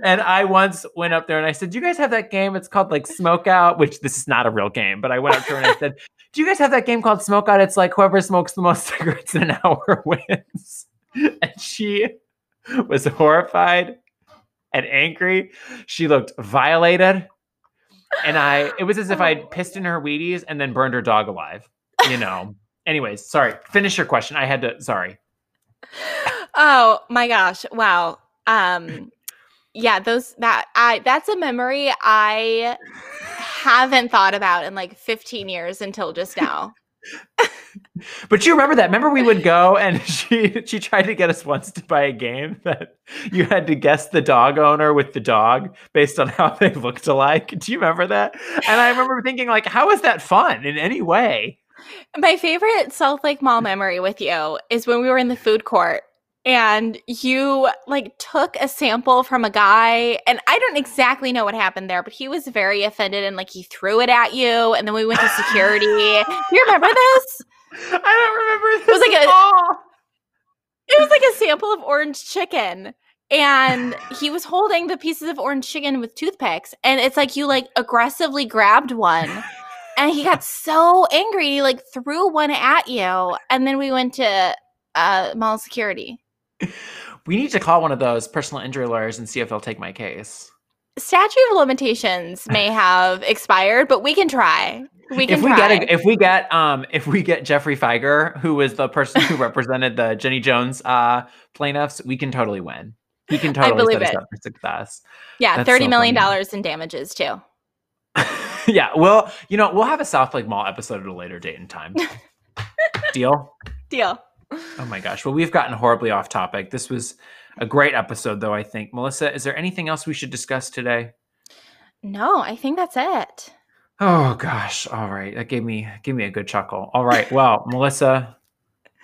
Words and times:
and 0.02 0.20
I 0.20 0.44
once 0.44 0.84
went 0.96 1.14
up 1.14 1.28
there 1.28 1.38
and 1.38 1.46
I 1.46 1.52
said, 1.52 1.70
"Do 1.70 1.78
you 1.78 1.84
guys 1.84 1.98
have 1.98 2.10
that 2.10 2.30
game? 2.30 2.56
It's 2.56 2.68
called 2.68 2.90
like 2.90 3.06
Smoke 3.06 3.46
Out, 3.46 3.78
which 3.78 4.00
this 4.00 4.16
is 4.16 4.26
not 4.26 4.46
a 4.46 4.50
real 4.50 4.70
game." 4.70 5.00
But 5.00 5.12
I 5.12 5.18
went 5.18 5.36
up 5.36 5.44
to 5.44 5.52
her 5.52 5.58
and 5.58 5.66
I 5.66 5.76
said, 5.76 5.94
"Do 6.32 6.40
you 6.40 6.46
guys 6.46 6.58
have 6.58 6.70
that 6.72 6.86
game 6.86 7.02
called 7.02 7.22
Smoke 7.22 7.48
Out? 7.48 7.60
It's 7.60 7.76
like 7.76 7.94
whoever 7.94 8.20
smokes 8.20 8.52
the 8.52 8.62
most 8.62 8.86
cigarettes 8.98 9.34
in 9.34 9.44
an 9.44 9.58
hour 9.64 10.02
wins." 10.04 10.86
And 11.14 11.52
she 11.58 12.08
was 12.88 13.06
horrified 13.06 13.96
and 14.72 14.86
angry. 14.86 15.52
She 15.86 16.08
looked 16.08 16.32
violated. 16.38 17.28
And 18.24 18.38
I 18.38 18.70
it 18.78 18.84
was 18.84 18.98
as 18.98 19.10
if 19.10 19.20
oh. 19.20 19.24
I'd 19.24 19.50
pissed 19.50 19.76
in 19.76 19.84
her 19.84 20.00
Wheaties 20.00 20.44
and 20.46 20.60
then 20.60 20.72
burned 20.72 20.94
her 20.94 21.02
dog 21.02 21.28
alive. 21.28 21.68
You 22.08 22.16
know. 22.16 22.54
Anyways, 22.86 23.28
sorry. 23.28 23.54
Finish 23.70 23.96
your 23.98 24.06
question. 24.06 24.36
I 24.36 24.44
had 24.44 24.62
to 24.62 24.80
sorry. 24.80 25.18
Oh 26.54 27.00
my 27.10 27.28
gosh. 27.28 27.64
Wow. 27.72 28.18
Um 28.46 29.10
yeah, 29.74 29.98
those 30.00 30.34
that 30.38 30.66
I 30.74 31.00
that's 31.00 31.28
a 31.28 31.36
memory 31.36 31.92
I 32.00 32.76
haven't 33.36 34.10
thought 34.10 34.34
about 34.34 34.64
in 34.64 34.74
like 34.74 34.96
15 34.96 35.48
years 35.48 35.80
until 35.82 36.12
just 36.12 36.36
now. 36.36 36.74
But 38.28 38.44
you 38.44 38.52
remember 38.52 38.74
that? 38.76 38.86
Remember 38.86 39.10
we 39.10 39.22
would 39.22 39.42
go 39.42 39.76
and 39.76 40.02
she 40.06 40.62
she 40.66 40.78
tried 40.78 41.02
to 41.02 41.14
get 41.14 41.30
us 41.30 41.44
once 41.44 41.70
to 41.72 41.84
buy 41.84 42.02
a 42.02 42.12
game 42.12 42.60
that 42.64 42.96
you 43.32 43.44
had 43.44 43.66
to 43.68 43.74
guess 43.74 44.08
the 44.08 44.20
dog 44.20 44.58
owner 44.58 44.92
with 44.92 45.12
the 45.12 45.20
dog 45.20 45.74
based 45.92 46.18
on 46.18 46.28
how 46.28 46.50
they 46.50 46.72
looked 46.72 47.06
alike. 47.06 47.54
Do 47.58 47.72
you 47.72 47.78
remember 47.78 48.06
that? 48.08 48.34
And 48.68 48.80
I 48.80 48.90
remember 48.90 49.22
thinking 49.22 49.48
like, 49.48 49.66
how 49.66 49.90
is 49.90 50.02
that 50.02 50.22
fun 50.22 50.64
in 50.64 50.78
any 50.78 51.02
way? 51.02 51.58
My 52.16 52.36
favorite 52.36 52.92
South 52.92 53.22
Lake 53.24 53.42
Mall 53.42 53.60
mm. 53.60 53.64
memory 53.64 54.00
with 54.00 54.20
you 54.20 54.58
is 54.70 54.86
when 54.86 55.00
we 55.00 55.08
were 55.08 55.18
in 55.18 55.28
the 55.28 55.36
food 55.36 55.64
court 55.64 56.02
and 56.44 56.98
you 57.08 57.68
like 57.88 58.16
took 58.18 58.56
a 58.60 58.68
sample 58.68 59.24
from 59.24 59.44
a 59.44 59.50
guy 59.50 60.18
and 60.26 60.38
I 60.46 60.58
don't 60.58 60.76
exactly 60.76 61.32
know 61.32 61.44
what 61.44 61.54
happened 61.54 61.90
there, 61.90 62.02
but 62.02 62.12
he 62.12 62.28
was 62.28 62.46
very 62.46 62.84
offended 62.84 63.24
and 63.24 63.36
like 63.36 63.50
he 63.50 63.64
threw 63.64 64.00
it 64.00 64.08
at 64.08 64.32
you 64.32 64.74
and 64.74 64.86
then 64.86 64.94
we 64.94 65.04
went 65.04 65.20
to 65.20 65.28
security. 65.30 65.86
Do 65.86 66.56
you 66.56 66.64
remember 66.66 66.86
this? 66.86 67.42
I 67.72 67.98
don't 67.98 68.38
remember 68.38 68.86
this. 68.86 69.00
was 69.00 69.00
like 69.00 69.26
a- 69.26 69.30
all. 69.30 69.82
It 70.88 71.00
was 71.00 71.10
like 71.10 71.22
a 71.22 71.36
sample 71.36 71.72
of 71.72 71.82
orange 71.82 72.24
chicken. 72.24 72.94
And 73.28 73.96
he 74.20 74.30
was 74.30 74.44
holding 74.44 74.86
the 74.86 74.96
pieces 74.96 75.28
of 75.28 75.36
orange 75.36 75.66
chicken 75.66 75.98
with 75.98 76.14
toothpicks. 76.14 76.74
And 76.84 77.00
it's 77.00 77.16
like 77.16 77.34
you 77.34 77.48
like 77.48 77.66
aggressively 77.74 78.44
grabbed 78.44 78.92
one. 78.92 79.42
And 79.96 80.12
he 80.12 80.24
got 80.24 80.44
so 80.44 81.06
angry, 81.06 81.46
he 81.46 81.62
like 81.62 81.82
threw 81.92 82.28
one 82.28 82.50
at 82.50 82.88
you. 82.88 83.36
And 83.50 83.66
then 83.66 83.78
we 83.78 83.90
went 83.90 84.14
to 84.14 84.54
uh 84.94 85.32
mall 85.36 85.58
security. 85.58 86.18
We 87.26 87.36
need 87.36 87.50
to 87.50 87.60
call 87.60 87.82
one 87.82 87.92
of 87.92 87.98
those 87.98 88.28
personal 88.28 88.62
injury 88.62 88.86
lawyers 88.86 89.18
and 89.18 89.28
see 89.28 89.40
if 89.40 89.48
they'll 89.48 89.60
take 89.60 89.78
my 89.78 89.92
case. 89.92 90.50
Statute 90.98 91.40
of 91.50 91.56
limitations 91.56 92.46
may 92.48 92.66
have 92.70 93.22
expired, 93.22 93.88
but 93.88 94.02
we 94.02 94.14
can 94.14 94.28
try. 94.28 94.84
We 95.10 95.26
can 95.26 95.38
if 95.38 95.44
we 95.44 95.50
try. 95.50 95.76
get 95.76 95.82
a, 95.82 95.92
if 95.92 96.00
we 96.04 96.16
get 96.16 96.52
um 96.52 96.84
if 96.90 97.06
we 97.06 97.22
get 97.22 97.44
Geoffrey 97.44 97.76
Fieger, 97.76 98.38
who 98.38 98.54
was 98.54 98.74
the 98.74 98.88
person 98.88 99.22
who 99.22 99.36
represented 99.42 99.96
the 99.96 100.14
Jenny 100.14 100.40
Jones 100.40 100.82
uh 100.84 101.26
plaintiffs, 101.54 102.02
we 102.04 102.16
can 102.16 102.30
totally 102.30 102.60
win. 102.60 102.94
He 103.28 103.38
can 103.38 103.54
totally 103.54 103.82
believe 103.82 103.98
set 103.98 104.02
us 104.02 104.10
it. 104.10 104.16
up 104.16 104.24
for 104.30 104.36
success. 104.42 105.02
yeah, 105.40 105.56
that's 105.56 105.68
thirty 105.68 105.84
so 105.84 105.90
million 105.90 106.14
funny. 106.14 106.24
dollars 106.24 106.52
in 106.52 106.62
damages 106.62 107.14
too. 107.14 107.40
yeah, 108.74 108.90
well, 108.96 109.32
you 109.48 109.56
know, 109.56 109.72
we'll 109.72 109.84
have 109.84 110.00
a 110.00 110.04
South 110.04 110.34
Lake 110.34 110.46
Mall 110.46 110.66
episode 110.66 111.00
at 111.00 111.06
a 111.06 111.12
later 111.12 111.38
date 111.38 111.58
and 111.58 111.68
time. 111.68 111.94
Deal? 113.12 113.54
Deal. 113.88 114.18
Oh 114.50 114.86
my 114.86 115.00
gosh. 115.00 115.24
Well, 115.24 115.34
we've 115.34 115.50
gotten 115.50 115.72
horribly 115.72 116.10
off 116.10 116.28
topic. 116.28 116.70
This 116.70 116.88
was 116.88 117.16
a 117.58 117.66
great 117.66 117.94
episode, 117.94 118.40
though, 118.40 118.54
I 118.54 118.62
think. 118.62 118.92
Melissa, 118.92 119.34
is 119.34 119.44
there 119.44 119.56
anything 119.56 119.88
else 119.88 120.06
we 120.06 120.14
should 120.14 120.30
discuss 120.30 120.70
today? 120.70 121.12
No, 122.02 122.40
I 122.40 122.56
think 122.56 122.76
that's 122.76 122.96
it. 122.96 123.52
Oh 123.98 124.34
gosh. 124.34 124.86
All 124.86 125.10
right. 125.10 125.34
That 125.34 125.48
gave 125.48 125.64
me 125.64 125.88
gave 126.02 126.14
me 126.14 126.24
a 126.24 126.30
good 126.30 126.46
chuckle. 126.46 126.90
All 126.92 127.04
right. 127.04 127.30
Well, 127.32 127.64
Melissa, 127.66 128.36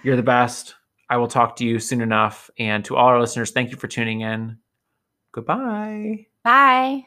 you're 0.05 0.17
the 0.17 0.23
best. 0.23 0.75
I 1.09 1.17
will 1.17 1.29
talk 1.29 1.57
to 1.57 1.65
you 1.65 1.79
soon 1.79 2.01
enough. 2.01 2.51
And 2.59 2.85
to 2.87 2.97
all 2.97 3.09
our 3.09 3.21
listeners, 3.21 3.51
thank 3.51 3.71
you 3.71 3.77
for 3.77 3.89
tuning 3.89 4.21
in. 4.21 4.59
Goodbye. 5.33 6.27
Bye. 6.45 7.07